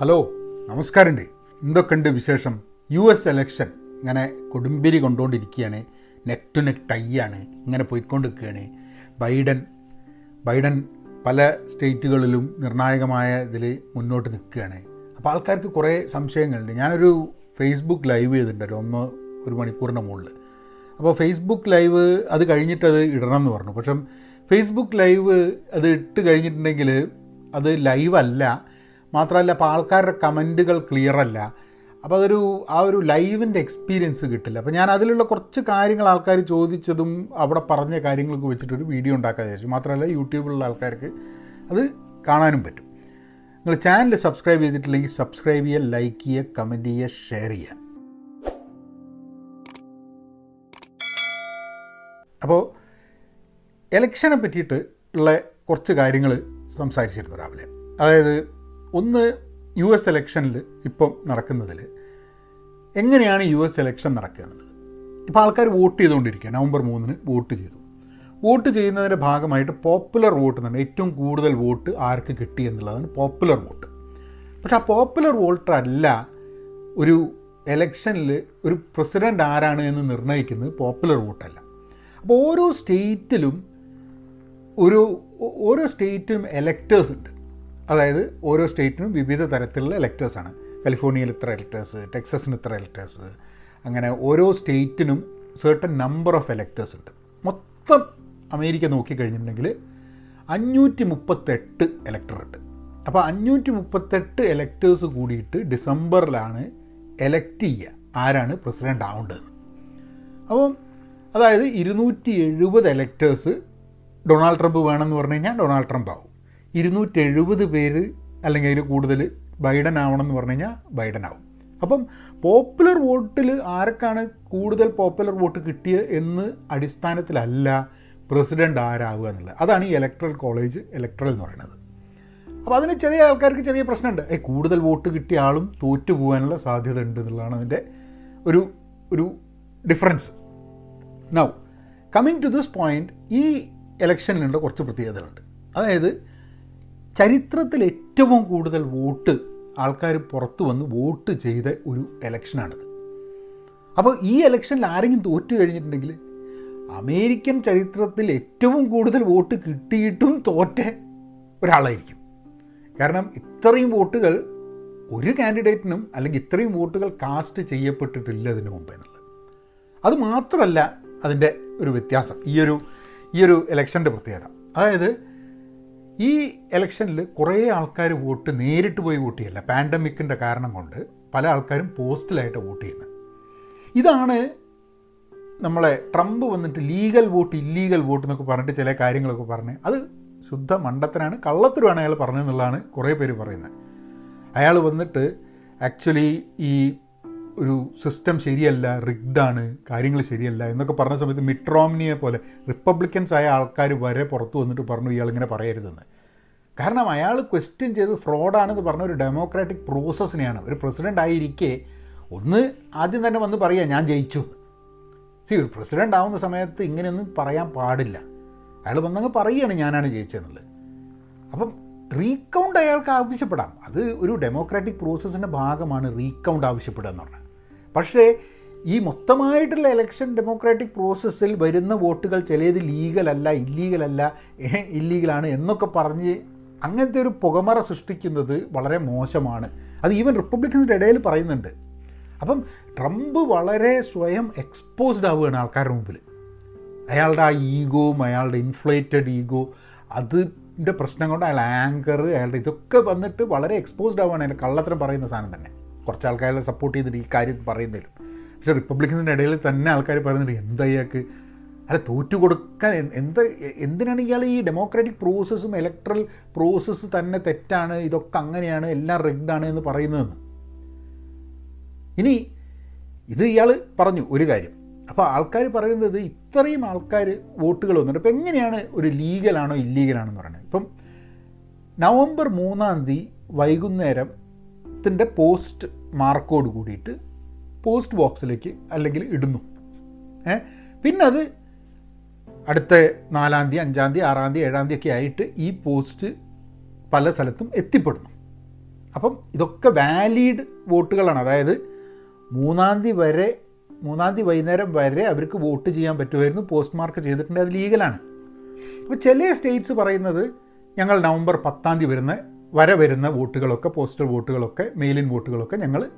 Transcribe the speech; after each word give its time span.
Hello 0.00 0.30
നമസ്കാരമുണ്ട്. 0.68 1.22
എന്തൊക്കെയുണ്ട് 1.62 2.08
വിശേഷം? 2.08 2.60
യു 2.92 3.00
എസ് 3.00 3.28
എലക്ഷൻ 3.28 3.66
ഇങ്ങനെ 4.00 4.50
കൊടുമ്പിരി 4.52 4.98
കൊണ്ടുകൊണ്ടിരിക്കുകയാണ്. 4.98 5.84
നെക്ക് 6.28 6.56
ടു 6.56 6.60
നെക്ക് 6.60 6.80
ടൈയാണ് 6.90 7.42
ഇങ്ങനെ 7.42 7.84
പോയിക്കൊണ്ടിരിക്കുകയാണ്. 7.84 8.68
ബൈഡൻ 9.20 9.62
ബൈഡൻ 10.44 10.84
പല 11.26 11.54
സ്റ്റേറ്റുകളിലും 11.72 12.56
നിർണായകമായ 12.58 13.42
ഇതിൽ 13.42 13.78
മുന്നോട്ട് 13.96 14.28
നിൽക്കുകയാണ്. 14.28 14.82
അപ്പോൾ 15.16 15.28
ആൾക്കാർക്ക് 15.28 15.66
കുറേ 15.66 16.06
സംശയങ്ങളുണ്ട്. 16.06 16.72
ഞാനൊരു 16.72 17.34
ഫേസ്ബുക്ക് 17.58 18.08
ലൈവ് 18.08 18.34
ചെയ്തിട്ടുണ്ടല്ലോ 18.34 18.78
ഒന്ന് 18.78 19.10
ഒരു 19.48 19.54
മണിക്കൂറിന്റെ 19.54 20.00
മുകളിൽ. 20.00 20.28
അപ്പോൾ 20.98 21.14
ഫേസ്ബുക്ക് 21.14 21.70
ലൈവ് 21.72 22.22
അത് 22.30 22.48
കഴിഞ്ഞിട്ട് 22.48 22.84
അത് 22.84 23.00
ഇടണം 23.00 23.36
എന്ന് 23.36 23.50
പറഞ്ഞു. 23.50 23.72
പക്ഷേ 23.72 23.94
ഫേസ്ബുക്ക് 24.50 24.98
ലൈവ് 24.98 25.52
അത് 25.72 25.88
ഇട്ട് 25.88 26.20
കഴിഞ്ഞിട്ടുണ്ടെങ്കിൽ 26.20 27.08
അത് 27.54 27.86
ലൈവ് 27.86 28.16
അല്ല. 28.16 28.64
മാത്രമല്ല 29.16 29.52
അപ്പോൾ 29.56 29.64
ആൾക്കാരുടെ 29.64 30.14
കമന്റുകൾ 30.24 30.78
ക്ലിയർ 30.78 31.16
അല്ല. 31.16 31.66
അപ്പോൾ 32.04 32.16
അതൊരു 32.16 32.66
ആ 32.70 32.80
ഒരു 32.80 32.96
ലൈവിന്റെ 32.96 33.60
എക്സ്പീരിയൻസ് 33.60 34.26
കിട്ടില്ല. 34.26 34.58
അപ്പോൾ 34.58 34.70
ഞാൻ 34.70 34.90
അതിലുള്ള 34.90 35.24
കുറച്ച് 35.24 35.60
കാര്യങ്ങൾ 35.60 36.08
ആൾക്കാർ 36.08 36.40
ചോദിച്ചതും 36.40 37.28
അവിടെ 37.36 37.62
പറഞ്ഞ 37.70 37.98
കാര്യങ്ങളൊക്കെ 37.98 38.46
വെച്ചിട്ടൊരു 38.46 38.84
വീഡിയോ 38.84 39.14
ഉണ്ടാക്കാൻ 39.14 39.46
വിചാരിച്ചു. 39.46 39.68
മാത്രമല്ല 39.68 40.04
യൂട്യൂബിലുള്ള 40.04 40.64
ആൾക്കാർക്ക് 40.64 41.10
അത് 41.70 41.90
കാണാനും 42.28 42.64
പറ്റും. 42.64 42.84
നിങ്ങൾ 43.66 43.74
ചാനൽ 43.74 44.16
സബ്സ്ക്രൈബ് 44.16 44.62
ചെയ്തിട്ടില്ലെങ്കിൽ 44.62 45.10
സബ്സ്ക്രൈബ് 45.10 45.66
ചെയ്യുക 45.66 45.82
ലൈക്ക് 45.82 46.24
ചെയ്യുക 46.24 46.44
കമന്റ് 46.58 46.88
ചെയ്യുക 46.88 47.08
ഷെയർ 47.28 47.50
ചെയ്യുക. 47.50 47.76
അപ്പോൾ 52.42 52.60
എലക്ഷനെ 53.92 54.36
പറ്റിയിട്ട് 54.36 54.78
ഉള്ള 55.14 55.38
കുറച്ച് 55.68 55.92
കാര്യങ്ങൾ 55.92 56.32
സംസാരിച്ചിരുന്നു 56.76 57.36
രാവിലെ. 57.36 57.66
അതായത് 58.02 58.55
ഒന്ന് 58.94 59.32
യു 59.78 59.94
എസ് 59.94 60.08
എലക്ഷനിൽ 60.08 60.62
ഇപ്പം 60.84 61.14
നടക്കുന്നതിൽ 61.26 61.86
എങ്ങനെയാണ് 62.96 63.42
യു 63.42 63.56
എസ് 63.56 63.80
എലക്ഷൻ 63.80 64.14
നടക്കുക 64.14 64.44
എന്നുള്ളത്? 64.44 64.66
ഇപ്പോൾ 65.28 65.40
ആൾക്കാർ 65.40 65.68
വോട്ട് 65.68 66.02
ചെയ്തുകൊണ്ടിരിക്കുക 66.02 66.50
നവംബർ 66.50 66.82
മൂന്നിന് 66.82 67.14
വോട്ട് 67.24 67.54
ചെയ്തു. 67.54 67.78
വോട്ട് 68.44 68.68
ചെയ്യുന്നതിന്റെ 68.68 69.16
ഭാഗമായിട്ട് 69.16 69.72
പോപ്പുലർ 69.82 70.34
വോട്ട് 70.34 70.60
എന്നുണ്ട് 70.60 70.78
ഏറ്റവും 70.78 71.10
കൂടുതൽ 71.10 71.54
വോട്ട് 71.54 71.90
ആർക്ക് 71.90 72.36
കിട്ടി 72.40 72.62
എന്നുള്ളതാണ് 72.62 73.14
പോപ്പുലർ 73.14 73.56
വോട്ട്. 73.56 73.86
പക്ഷേ 74.62 74.76
ആ 74.76 74.78
പോപ്പുലർ 74.78 75.36
വോട്ടല്ല 75.36 76.28
ഒരു 76.96 77.30
എലക്ഷനിൽ 77.68 78.42
ഒരു 78.64 78.74
പ്രസിഡന്റ് 78.74 79.42
ആരാണ് 79.42 79.82
എന്ന് 79.82 80.10
നിർണയിക്കുന്നത് 80.10 80.74
പോപ്പുലർ 80.74 81.16
വോട്ടല്ല. 81.16 81.60
അപ്പോൾ 82.22 82.50
ഓരോ 82.50 82.72
സ്റ്റേറ്റിലും 82.72 83.66
ഒരു 84.78 85.20
ഓരോ 85.40 85.86
സ്റ്റേറ്റിലും 85.86 86.48
എലക്ടേഴ്സ് 86.48 87.12
ഉണ്ട്. 87.12 87.35
അതായത് 87.90 88.40
ഓരോ 88.44 88.66
സ്റ്റേറ്റിനും 88.66 89.12
വിവിധ 89.12 89.42
തരത്തിലുള്ള 89.42 89.94
എലക്ടേഴ്സാണ് 89.94 90.54
കാലിഫോർണിയയിൽ 90.54 91.30
ഇത്ര 91.30 91.50
ഇലക്ടേഴ്സ് 91.50 91.96
ടെക്സസിന് 92.14 92.54
ഇത്ര 92.54 92.74
ഇലക്ടേഴ്സ് 92.74 93.20
അങ്ങനെ 93.84 94.16
ഓരോ 94.20 94.52
സ്റ്റേറ്റിനും 94.52 95.36
സെർട്ടൺ 95.62 95.98
നമ്പർ 95.98 96.36
ഓഫ് 96.36 96.52
ഇലക്ടേഴ്സ് 96.52 96.96
ഉണ്ട്. 96.96 97.10
മൊത്തം 97.44 98.02
അമേരിക്ക 98.52 98.86
നോക്കിക്കഴിഞ്ഞിട്ടുണ്ടെങ്കിൽ 98.86 99.76
അഞ്ഞൂറ്റി 100.48 101.04
മുപ്പത്തെട്ട് 101.04 101.84
ഇലക്ടറുണ്ട് 101.84 102.58
അപ്പോൾ 103.06 103.24
അഞ്ഞൂറ്റി 103.24 103.70
മുപ്പത്തെട്ട് 103.70 104.42
എലക്ടേഴ്സ് 104.42 105.04
കൂടിയിട്ട് 105.04 105.56
ഡിസംബറിലാണ് 105.56 106.70
എലക്ട് 107.20 107.60
ചെയ്യുക. 107.60 107.90
ആരാണ്? 108.16 108.56
പ്രസിഡന്റ് 108.56 109.04
ആവേണ്ടതെന്ന് 109.04 109.52
അപ്പം 110.46 110.76
അതായത് 111.34 111.62
ഇരുന്നൂറ്റി 111.62 112.30
എഴുപത് 112.30 112.88
എലക്ടേഴ്സ് 112.88 113.48
ഡൊണാൾഡ് 114.28 114.58
ട്രംപ് 114.58 114.78
വേണമെന്ന് 114.78 115.16
പറഞ്ഞു 115.16 115.32
കഴിഞ്ഞാൽ 115.32 115.58
ഡൊണാൾഡ് 115.58 115.88
ട്രംപ് 115.90 116.10
ആവും. 116.10 116.35
ഇരുന്നൂറ്റി 116.78 117.18
എഴുപത് 117.18 117.64
പേര് 117.64 118.02
അല്ലെങ്കിൽ 118.44 118.70
അതിൽ 118.70 118.80
കൂടുതൽ 118.80 119.20
ബൈഡൻ 119.60 119.98
ആവണം 119.98 120.22
എന്ന് 120.22 120.34
പറഞ്ഞു 120.34 120.50
കഴിഞ്ഞാൽ 120.50 120.74
ബൈഡൻ 120.90 121.26
ആവും 121.26 121.42
അപ്പം 121.82 122.06
പോപ്പുലർ 122.42 122.98
വോട്ടിൽ 122.98 123.48
ആർക്കാണ് 123.62 124.28
കൂടുതൽ 124.44 124.88
പോപ്പുലർ 124.88 125.34
വോട്ട് 125.38 125.58
കിട്ടിയത് 125.58 126.04
എന്ന് 126.04 126.52
അടിസ്ഥാനത്തിലല്ല 126.70 127.88
പ്രസിഡന്റ് 128.30 128.80
ആരാകുക 128.80 129.28
എന്നുള്ളത്. 129.28 129.56
അതാണ് 129.60 129.84
ഈ 129.84 129.94
ഇലക്ട്രൽ 129.96 130.32
കോളേജ് 130.32 130.78
ഇലക്ട്രൽ 130.92 131.28
എന്ന് 131.28 131.44
പറയുന്നത്. 131.44 131.74
അപ്പോൾ 132.58 132.76
അതിന് 132.76 132.94
ചെറിയ 132.94 133.22
ആൾക്കാർക്ക് 133.22 133.60
ചെറിയ 133.60 133.82
പ്രശ്നമുണ്ട്. 133.82 134.22
ഏ 134.22 134.36
കൂടുതൽ 134.36 134.78
വോട്ട് 134.78 135.08
കിട്ടിയ 135.08 135.40
ആളും 135.40 135.72
തോറ്റു 135.82 136.12
പോകാനുള്ള 136.12 136.56
സാധ്യത 136.56 137.00
ഉണ്ട് 137.00 137.20
എന്നുള്ളതാണ് 137.20 137.54
അതിന്റെ 137.54 137.82
ഒരു 138.46 138.70
ഒരു 139.12 139.34
difference 139.90 140.30
now 141.32 141.46
coming 142.16 142.42
to 142.42 142.46
this 142.46 142.68
point 142.74 143.12
ഈ 143.30 143.44
ഇലക്ഷനിലുള്ള 144.02 144.58
കുറച്ച് 144.58 144.82
പ്രത്യേകതകളുണ്ട്. 144.82 145.40
അതായത് 145.76 146.35
ചരിത്രത്തിൽ 147.18 147.84
ഏറ്റവും 147.84 148.44
കൂടുതൽ 148.44 148.82
വോട്ട് 148.82 149.38
ആൾക്കാർ 149.78 150.16
പുറത്തു 150.16 150.64
വന്ന് 150.64 150.86
വോട്ട് 150.88 151.30
ചെയ്ത 151.30 151.64
ഒരു 151.86 152.20
എലക്ഷനാണിത് 152.24 152.86
അപ്പോൾ 153.98 154.18
ഈ 154.22 154.42
എലക്ഷനിൽ 154.42 154.86
ആരെങ്കിലും 154.86 155.22
തോറ്റു 155.22 155.54
കഴിഞ്ഞിട്ടുണ്ടെങ്കിൽ 155.54 156.18
അമേരിക്കൻ 156.92 157.62
ചരിത്രത്തിൽ 157.62 158.32
ഏറ്റവും 158.32 158.90
കൂടുതൽ 158.90 159.22
വോട്ട് 159.22 159.54
കിട്ടിയിട്ടും 159.54 160.42
തോറ്റ 160.46 160.80
ഒരാളായിരിക്കും. 161.62 162.16
കാരണം 163.00 163.30
ഇത്രയും 163.36 163.90
വോട്ടുകൾ 163.90 164.44
ഒരു 165.10 165.30
കാൻഡിഡേറ്റിനും 165.38 166.10
അല്ലെങ്കിൽ 166.14 166.40
ഇത്രയും 166.40 166.72
വോട്ടുകൾ 166.72 167.08
കാസ്റ്റ് 167.08 167.62
ചെയ്യപ്പെട്ടിട്ടില്ല 167.62 168.48
ഇതിനു 168.48 168.70
മുമ്പേ 168.70 168.94
എന്നുള്ളത്. 168.94 169.22
അത് 170.04 170.18
മാത്രമല്ല 170.20 170.98
അതിന്റെ 171.24 171.54
ഒരു 171.80 171.90
വ്യത്യാസം 171.90 172.34
ഈയൊരു 172.46 172.78
ഈയൊരു 173.34 173.66
എലക്ഷന്റെ 173.70 174.10
പ്രത്യേകത. 174.10 174.40
അതായത് 174.76 175.35
ഈ 176.20 176.58
ഇലക്ഷനിൽ 176.72 177.24
കുറേ 177.24 177.68
ആൾക്കാർ 177.70 178.12
വോട്ട് 178.12 178.60
നേരിട്ട് 178.60 179.00
പോയി 179.00 179.16
വോട്ട് 179.16 179.42
ചെയ്യല്ല. 179.42 179.60
പാൻഡമിക്കിന്റെ 179.60 180.34
കാരണം 180.34 180.72
കൊണ്ട് 180.72 181.06
പല 181.34 181.46
ആൾക്കാരും 181.46 181.94
പോസ്റ്റലായിട്ട് 181.98 182.58
വോട്ട് 182.58 182.84
ചെയ്യുന്നത്. 182.84 183.08
ഇതാണ് 183.94 184.50
നമ്മളെ 185.60 186.04
ട്രംപ് 186.14 186.46
വന്നിട്ട് 186.46 186.78
ലീഗൽ 186.80 187.26
വോട്ട് 187.26 187.56
ഇല്ലീഗൽ 187.56 188.00
വോട്ട് 188.00 188.26
എന്നൊക്കെ 188.26 188.44
പറഞ്ഞിട്ട് 188.44 188.76
ചില 188.76 188.92
കാര്യങ്ങളൊക്കെ 188.92 189.42
പറഞ്ഞ്. 189.42 189.76
അത് 189.84 189.94
ശുദ്ധ 190.50 190.72
മണ്ടത്തനാണ്. 190.72 191.38
കള്ളത്തിലുമാണ് 191.46 192.00
അയാൾ 192.00 192.14
പറഞ്ഞതെന്നുള്ളതാണ് 192.14 192.82
കുറേ 192.82 193.12
പേര് 193.12 193.32
പറയുന്നത്. 193.32 193.72
അയാൾ 194.56 194.78
വന്നിട്ട് 194.78 195.34
ആക്ച്വലി 195.82 196.44
ഈ 196.58 196.94
ഒരു 197.58 197.90
സിസ്റ്റം 198.02 198.40
ശരിയല്ല 198.40 198.98
റിഗ്ഡാണ് 198.98 199.76
കാര്യങ്ങൾ 199.90 200.22
ശരിയല്ല 200.22 200.64
എന്നൊക്കെ 200.64 200.92
പറഞ്ഞ 200.92 201.14
സമയത്ത് 201.14 201.40
മിട്രോമിനിയെ 201.40 202.14
പോലെ 202.14 202.38
റിപ്പബ്ലിക്കൻസ് 202.68 203.34
ആയ 203.34 203.48
ആൾക്കാർ 203.48 203.92
വരെ 203.92 204.24
പുറത്തു 204.24 204.58
വന്നിട്ട് 204.58 204.82
പറഞ്ഞു 204.82 205.10
ഇയാൾ 205.10 205.28
ഇങ്ങനെ 205.28 205.46
പറയരുതെന്ന്. 205.46 206.02
കാരണം 206.80 207.08
അയാൾ 207.08 207.40
ക്വസ്റ്റ്യൻ 207.40 207.94
ചെയ്ത് 207.94 208.14
ഫ്രോഡാണെന്ന് 208.14 208.82
പറഞ്ഞ 208.82 209.02
ഒരു 209.02 209.12
ഡെമോക്രാറ്റിക് 209.12 209.76
പ്രോസസ്സിനെയാണ് 209.76 210.64
ഒരു 210.64 210.74
പ്രസിഡന്റ് 210.74 211.20
ആയിരിക്കെ 211.20 211.80
ഒന്ന് 212.32 212.70
ആദ്യം 212.94 213.26
തന്നെ 213.26 213.40
വന്ന് 213.40 213.56
പറയുക 213.56 213.82
ഞാൻ 213.82 214.06
ജയിച്ചു. 214.06 214.44
സി 215.48 215.54
ഒരു 215.54 215.70
പ്രസിഡന്റ് 215.76 216.16
ആവുന്ന 216.16 216.36
സമയത്ത് 216.36 216.82
ഇങ്ങനെയൊന്നും 216.82 217.34
പറയാൻ 217.38 217.70
പാടില്ല. 217.70 218.18
അയാൾ 218.86 219.00
വന്നങ്ങ് 219.00 219.30
പറയുകയാണ് 219.36 219.74
ഞാനാണ് 219.74 220.06
ജയിച്ചതെന്നുള്ളത്. 220.06 220.64
അപ്പം 221.52 221.72
റീകൗണ്ട് 222.20 222.78
അയാൾക്ക് 222.78 223.10
ആവശ്യപ്പെടാം. 223.10 223.72
അത് 223.88 224.00
ഒരു 224.00 224.32
ഡെമോക്രാറ്റിക് 224.32 224.94
പ്രോസസ്സിന്റെ 224.94 225.48
ഭാഗമാണ് 225.48 226.18
റീകൗണ്ട് 226.18 226.66
ആവശ്യപ്പെടുക 226.66 227.10
എന്ന് 227.10 227.22
പറഞ്ഞാൽ. 227.22 227.45
പക്ഷേ 227.96 228.38
ഈ 228.86 228.98
മൊത്തമായിട്ടുള്ള 228.98 229.88
ഇലക്ഷൻ 229.88 230.36
ഡെമോക്രാറ്റിക് 230.36 230.88
പ്രോസസ്സിൽ 230.88 231.54
വരുന്ന 231.54 231.94
വോട്ടുകൾ 231.94 232.40
ചിലത് 232.40 232.80
ലീഗലല്ല 232.80 233.50
ഇല്ലീഗലല്ല 233.50 234.32
ഇല്ലീഗലാണ് 234.88 235.46
എന്നൊക്കെ 235.46 235.86
പറഞ്ഞ് 235.86 236.34
അങ്ങനത്തെ 236.84 237.20
ഒരു 237.22 237.28
പുകമറ 237.28 237.80
സൃഷ്ടിക്കുന്നത് 237.80 238.62
വളരെ 238.72 238.98
മോശമാണ്. 238.98 239.70
അത് 240.04 240.12
ഈവൻ 240.12 240.34
റിപ്പബ്ലിക്കൻസിന്റെ 240.34 240.94
ഇടയിൽ 240.94 241.18
പറയുന്നുണ്ട്. 241.18 241.68
അപ്പം 242.40 242.64
ട്രംപ് 242.98 243.38
വളരെ 243.38 244.00
സ്വയം 244.00 244.52
എക്സ്പോസ്ഡ് 244.58 245.26
ആവുകയാണ് 245.26 245.56
ആൾക്കാരുടെ 245.56 245.94
മുമ്പിൽ. 245.94 246.18
അയാളുടെ 247.10 247.42
ആ 247.42 247.50
ഈഗോവും 247.50 248.22
അയാളുടെ 248.22 248.58
ഇൻഫ്ലേറ്റഡ് 248.58 249.30
ഈഗോ 249.30 249.74
അതിന്റെ 250.12 250.92
പ്രശ്നം 250.92 251.30
കൊണ്ട് 251.30 251.46
അയാൾ 251.46 251.60
ആങ്കർ 251.60 252.22
അയാളുടെ 252.22 252.56
ഇതൊക്കെ 252.56 252.98
വന്നിട്ട് 252.98 253.42
വളരെ 253.42 253.74
എക്സ്പോസ്ഡ് 253.74 254.20
ആവുകയാണ്. 254.20 254.44
അയാൾ 254.44 254.56
കള്ളത്തരം 254.62 254.98
പറയുന്ന 254.98 255.26
സാധനം 255.26 255.54
തന്നെ. 255.54 255.75
കുറച്ച് 256.06 256.26
ആൾക്കാരെ 256.26 256.62
സപ്പോർട്ട് 256.70 256.96
ചെയ്തിട്ട് 256.98 257.18
ഈ 257.24 257.26
കാര്യം 257.34 257.58
പറയുന്നതിലും. 257.68 258.12
പക്ഷേ 258.56 258.72
റിപ്പബ്ലിക്കൻസിന്റെ 258.72 259.32
ഇടയിൽ 259.32 259.54
തന്നെ 259.68 259.90
ആൾക്കാർ 259.90 260.18
പറയുന്നുണ്ട് 260.18 260.52
എന്താ 260.62 260.84
ഇയാൾക്ക്? 260.92 261.22
അല്ല 261.88 261.98
തോറ്റു 262.08 262.36
കൊടുക്കാൻ 262.42 262.92
എന്ത് 263.20 263.40
എന്തിനാണ് 263.86 264.20
ഇയാൾ 264.20 264.44
ഈ 264.44 264.56
ഡെമോക്രാറ്റിക് 264.68 265.18
പ്രോസസ്സും 265.22 265.76
ഇലക്ട്രൽ 265.80 266.20
പ്രോസസ്സ് 266.56 267.06
തന്നെ 267.16 267.38
തെറ്റാണ് 267.46 267.96
ഇതൊക്കെ 268.08 268.38
അങ്ങനെയാണ് 268.38 268.86
എല്ലാം 268.86 269.20
റിഗ്ഡാണ് 269.28 269.66
എന്ന് 269.66 269.82
പറയുന്നതെന്ന്? 269.88 270.36
ഇനി 272.20 272.34
ഇത് 273.28 273.44
ഇയാൾ 273.44 273.68
പറഞ്ഞു 274.00 274.24
ഒരു 274.30 274.44
കാര്യം. 274.50 274.72
അപ്പോൾ 275.10 275.24
ആൾക്കാർ 275.34 275.66
പറയുന്നത് 275.76 276.18
ഇത്രയും 276.18 276.84
ആൾക്കാർ 276.84 277.26
വോട്ടുകൾ 277.58 277.98
വന്നിട്ട് 277.98 278.20
അപ്പോൾ 278.20 278.32
എങ്ങനെയാണ് 278.36 278.78
ഒരു 278.92 279.08
ലീഗലാണോ 279.20 279.74
ഇല്ലീഗലാണെന്ന് 279.76 280.40
പറയുന്നത്? 280.40 280.64
ഇപ്പം 280.68 280.86
നവംബർ 281.98 282.48
മൂന്നാം 282.48 283.04
തീയതി 283.04 283.30
വൈകുന്നേരത്തിന്റെ 285.06 285.24
പോസ്റ്റ് 285.24 285.88
മാർക്കോട് 286.14 286.68
കൂടിയിട്ട് 286.68 287.16
പോസ്റ്റ് 287.84 288.14
ബോക്സിലേക്ക് 288.14 288.74
അല്ലെങ്കിൽ 288.92 289.24
ഇടുന്നു. 289.24 289.58
ഏ? 290.50 290.58
പിന്നെ 291.04 291.24
അത് 291.24 291.48
അടുത്ത 292.68 293.08
നാലാം 293.32 293.70
തീയതി 293.70 293.76
അഞ്ചാം 293.76 294.12
തീയതി 294.12 294.26
ആറാം 294.26 294.54
തീയതി 294.54 294.66
ഏഴാം 294.66 294.88
തീയതി 294.88 294.98
ഒക്കെ 294.98 295.08
ആയിട്ട് 295.08 295.52
ഈ 295.56 295.70
പോസ്റ്റ് 295.70 296.26
പല 297.12 297.30
സ്ഥലത്തും 297.30 297.70
എത്തിപ്പെടുന്നു. 297.74 298.30
അപ്പം 299.14 299.38
ഇതൊക്കെ 299.54 299.88
വാലിഡ് 299.88 300.64
വോട്ടുകളാണ്. 300.88 301.38
അതായത് 301.38 301.82
മൂന്നാം 302.52 303.02
തീയതി 303.02 303.16
വരെ 303.16 303.58
മൂന്നാം 304.02 304.34
തീയതി 304.34 304.48
വൈകുന്നേരം 304.48 304.92
വരെ 304.92 305.24
അവർക്ക് 305.24 305.58
വോട്ട് 305.58 305.90
ചെയ്യാൻ 305.90 306.18
പറ്റുമായിരുന്നു. 306.18 306.62
പോസ്റ്റ് 306.62 306.96
മാർക്ക് 306.96 307.20
ചെയ്തിട്ടുണ്ട്. 307.20 307.60
അത് 307.60 307.74
ലീഗലാണ്. 307.74 308.18
അപ്പോൾ 309.02 309.14
ചില 309.14 309.52
സ്റ്റേറ്റ്സ് 309.52 309.92
പറയുന്നത് 309.92 310.50
ഞങ്ങൾ 310.98 311.20
നവംബർ 311.20 311.56
പത്താം 311.56 311.98
തീയതി 311.98 312.12
വരുന്ന 312.12 312.36
വരെ 312.74 312.94
വരുന്ന 312.94 313.28
വോട്ടുകളൊക്കെ 313.28 313.88
പോസ്റ്റൽ 313.88 314.24
വോട്ടുകളൊക്കെ 314.24 314.90
മെയിലിൻ 314.96 315.28
വോട്ടുകളൊക്കെ 315.28 315.76
ഞങ്ങൾ 315.76 316.10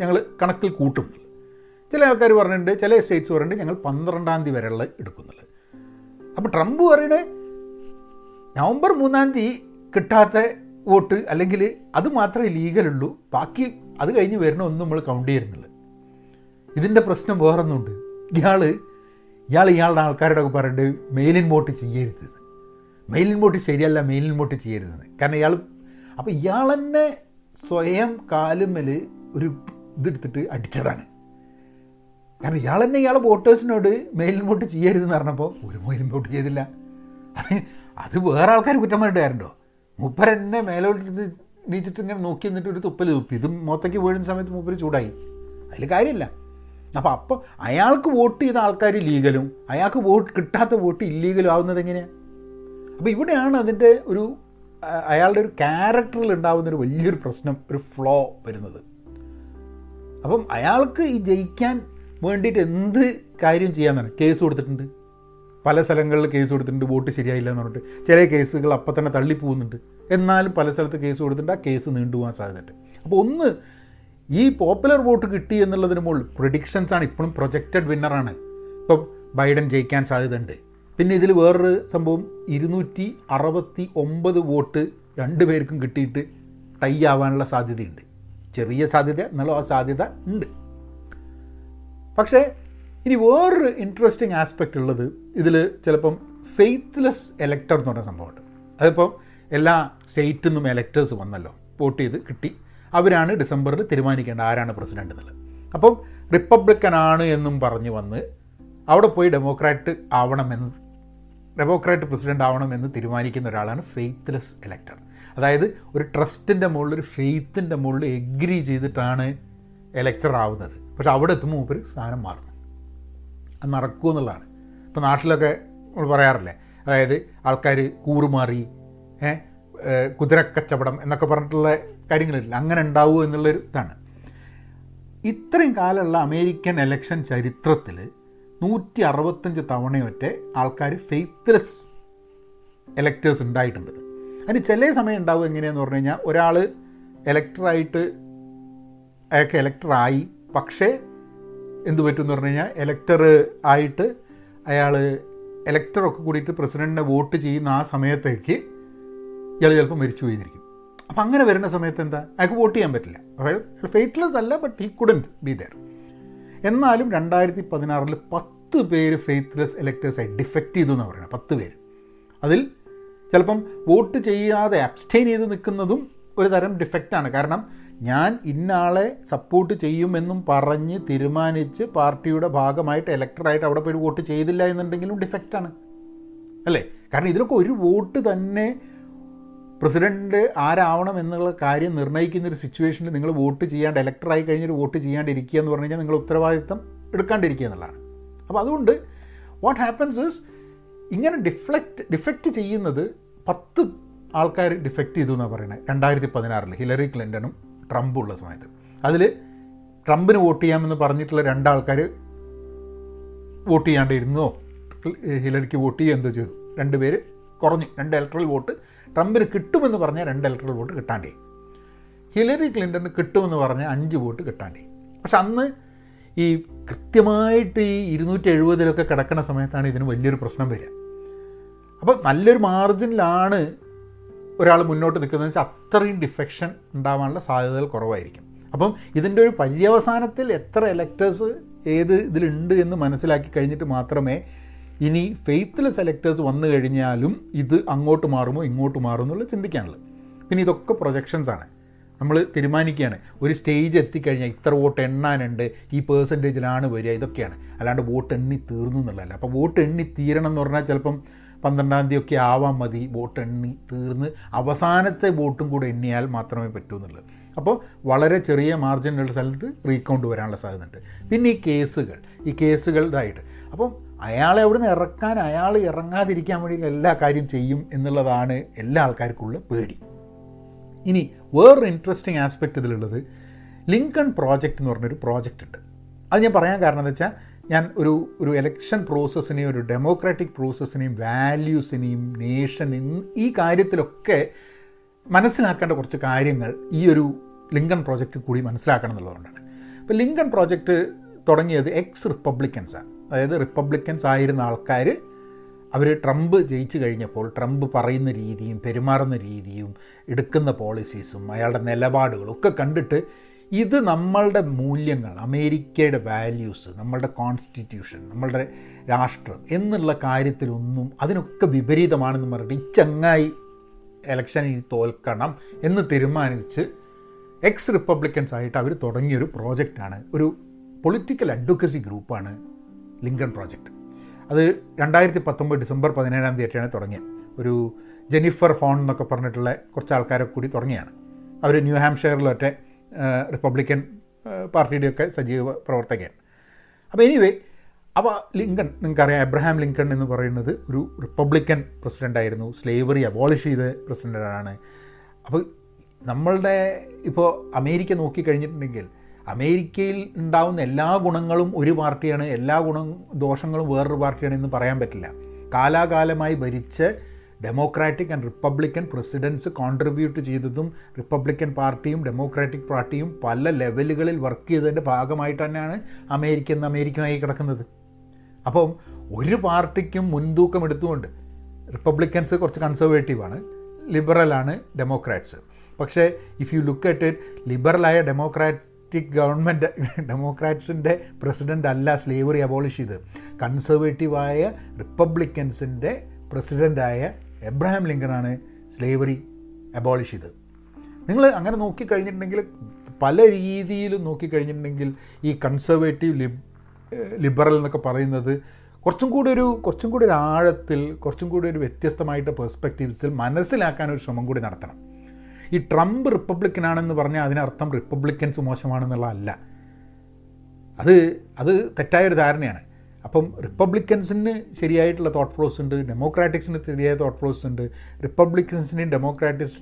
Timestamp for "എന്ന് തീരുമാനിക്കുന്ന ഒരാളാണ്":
112.74-113.82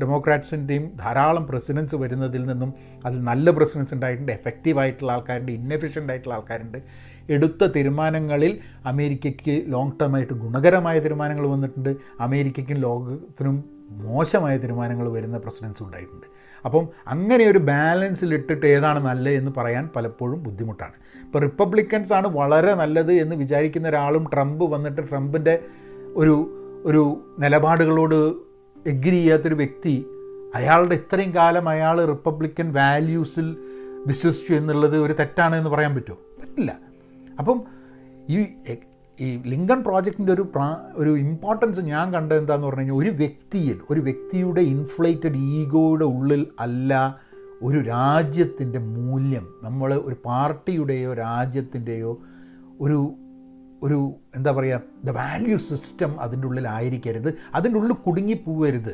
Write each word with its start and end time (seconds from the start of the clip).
ഡെമോക്രാറ്റ്സിന്റെയും 0.00 0.92
ധാരാളം 1.00 1.46
പ്രസിഡൻസ് 1.46 1.96
വരുന്നതിൽ 1.96 2.46
നിന്നും 2.46 2.74
അതിൽ 3.06 3.24
നല്ല 3.24 3.50
പ്രസിഡൻസ് 3.50 3.94
ഉണ്ടായിട്ടുണ്ട്. 3.94 4.32
എഫക്റ്റീവ് 4.32 4.78
ആയിട്ടുള്ള 4.78 5.12
ആൾക്കാരുണ്ട് 5.12 5.52
ഇന്നെഫിഷ്യന്റ് 5.52 6.12
ആയിട്ടുള്ള 6.12 6.34
ആൾക്കാരുണ്ട്. 6.34 6.78
എടുത്ത 7.30 7.64
തീരുമാനങ്ങളിൽ 7.64 8.58
അമേരിക്കയ്ക്ക് 8.86 9.64
ലോങ് 9.66 9.92
ടേം 10.00 10.16
ആയിട്ട് 10.16 10.32
ഗുണകരമായ 10.32 10.98
തീരുമാനങ്ങൾ 10.98 11.46
വന്നിട്ടുണ്ട്. 11.46 11.96
അമേരിക്കയ്ക്കും 12.20 12.76
ലോകത്തിനും 12.76 13.73
മോശമായ 13.90 14.56
തീരുമാനങ്ങൾ 14.56 15.12
വരുന്ന 15.12 15.38
പ്രസിഡൻസ് 15.38 15.82
ഉണ്ടായിട്ടുണ്ട്. 15.82 16.26
അപ്പം 16.64 16.88
അങ്ങനെ 17.06 17.44
ഒരു 17.44 17.58
ബാലൻസിലിട്ടിട്ട് 17.58 18.66
ഏതാണ് 18.66 19.06
നല്ലത് 19.06 19.34
എന്ന് 19.34 19.52
പറയാൻ 19.56 19.88
പലപ്പോഴും 19.96 20.42
ബുദ്ധിമുട്ടാണ്. 20.42 20.92
ഇപ്പോൾ 21.24 21.38
റിപ്പബ്ലിക്കൻസ് 21.38 22.12
ആണ് 22.12 22.28
വളരെ 22.28 22.74
നല്ലത് 22.74 23.12
എന്ന് 23.12 23.36
വിചാരിക്കുന്ന 23.36 23.88
ഒരാളും 23.88 24.30
ട്രംപ് 24.32 24.64
വന്നിട്ട് 24.64 25.10
ട്രംപിന്റെ 25.10 25.64
ഒരു 26.14 26.60
ഒരു 26.84 27.34
നിലപാടുകളോട് 27.38 28.14
എഗ്രി 28.88 29.10
ചെയ്യാത്തൊരു 29.10 29.54
വ്യക്തി 29.54 30.06
അയാളുടെ 30.54 30.94
ഇത്രയും 30.94 31.34
കാലം 31.34 31.68
അയാൾ 31.68 32.04
റിപ്പബ്ലിക്കൻ 32.04 32.72
വാല്യൂസിൽ 32.72 33.56
വിശ്വസിച്ചു 34.06 34.54
എന്നുള്ളത് 34.54 34.98
ഒരു 34.98 35.12
തെറ്റാണ് 35.12 35.56
എന്ന് 35.56 35.70
പറയാൻ 35.70 35.94
പറ്റുമോ? 35.94 36.16
പറ്റില്ല. 36.40 36.78
അപ്പം 37.38 37.62
ഈ 38.28 38.46
ഈ 39.18 39.42
ലിങ്കൺ 39.44 39.82
പ്രോജക്റ്റിന്റെ 39.82 40.32
ഒരു 40.32 40.42
പ്രാ 40.54 40.68
ഒരു 40.94 41.10
ഇമ്പോർട്ടൻസ് 41.16 41.80
ഞാൻ 41.88 42.12
കണ്ടത് 42.12 42.38
എന്താന്ന് 42.38 42.66
പറഞ്ഞു 42.66 42.82
കഴിഞ്ഞാൽ 42.82 42.98
ഒരു 42.98 43.10
വ്യക്തിയിൽ 43.16 43.76
ഒരു 43.90 44.00
വ്യക്തിയുടെ 44.00 44.60
ഇൻഫ്ലേറ്റഡ് 44.70 45.38
ഈഗോയുടെ 45.52 46.04
ഉള്ളിൽ 46.14 46.46
അല്ല 46.60 46.92
ഒരു 47.62 47.78
രാജ്യത്തിന്റെ 47.86 48.78
മൂല്യം. 48.94 49.44
നമ്മൾ 49.62 49.94
ഒരു 50.04 50.16
പാർട്ടിയുടെയോ 50.24 51.14
രാജ്യത്തിന്റെയോ 51.20 52.12
ഒരു 52.80 52.98
ഒരു 53.82 53.98
എന്താ 54.34 54.52
പറയുക 54.52 54.76
ദ 55.04 55.10
വാല്യൂ 55.10 55.56
സിസ്റ്റം 55.64 56.20
അതിന്റെ 56.20 56.46
ഉള്ളിലായിരിക്കരുത് 56.46 57.28
അതിന്റെ 57.54 57.78
ഉള്ളിൽ 57.78 57.92
കുടുങ്ങിപ്പോവരുത് 58.06 58.92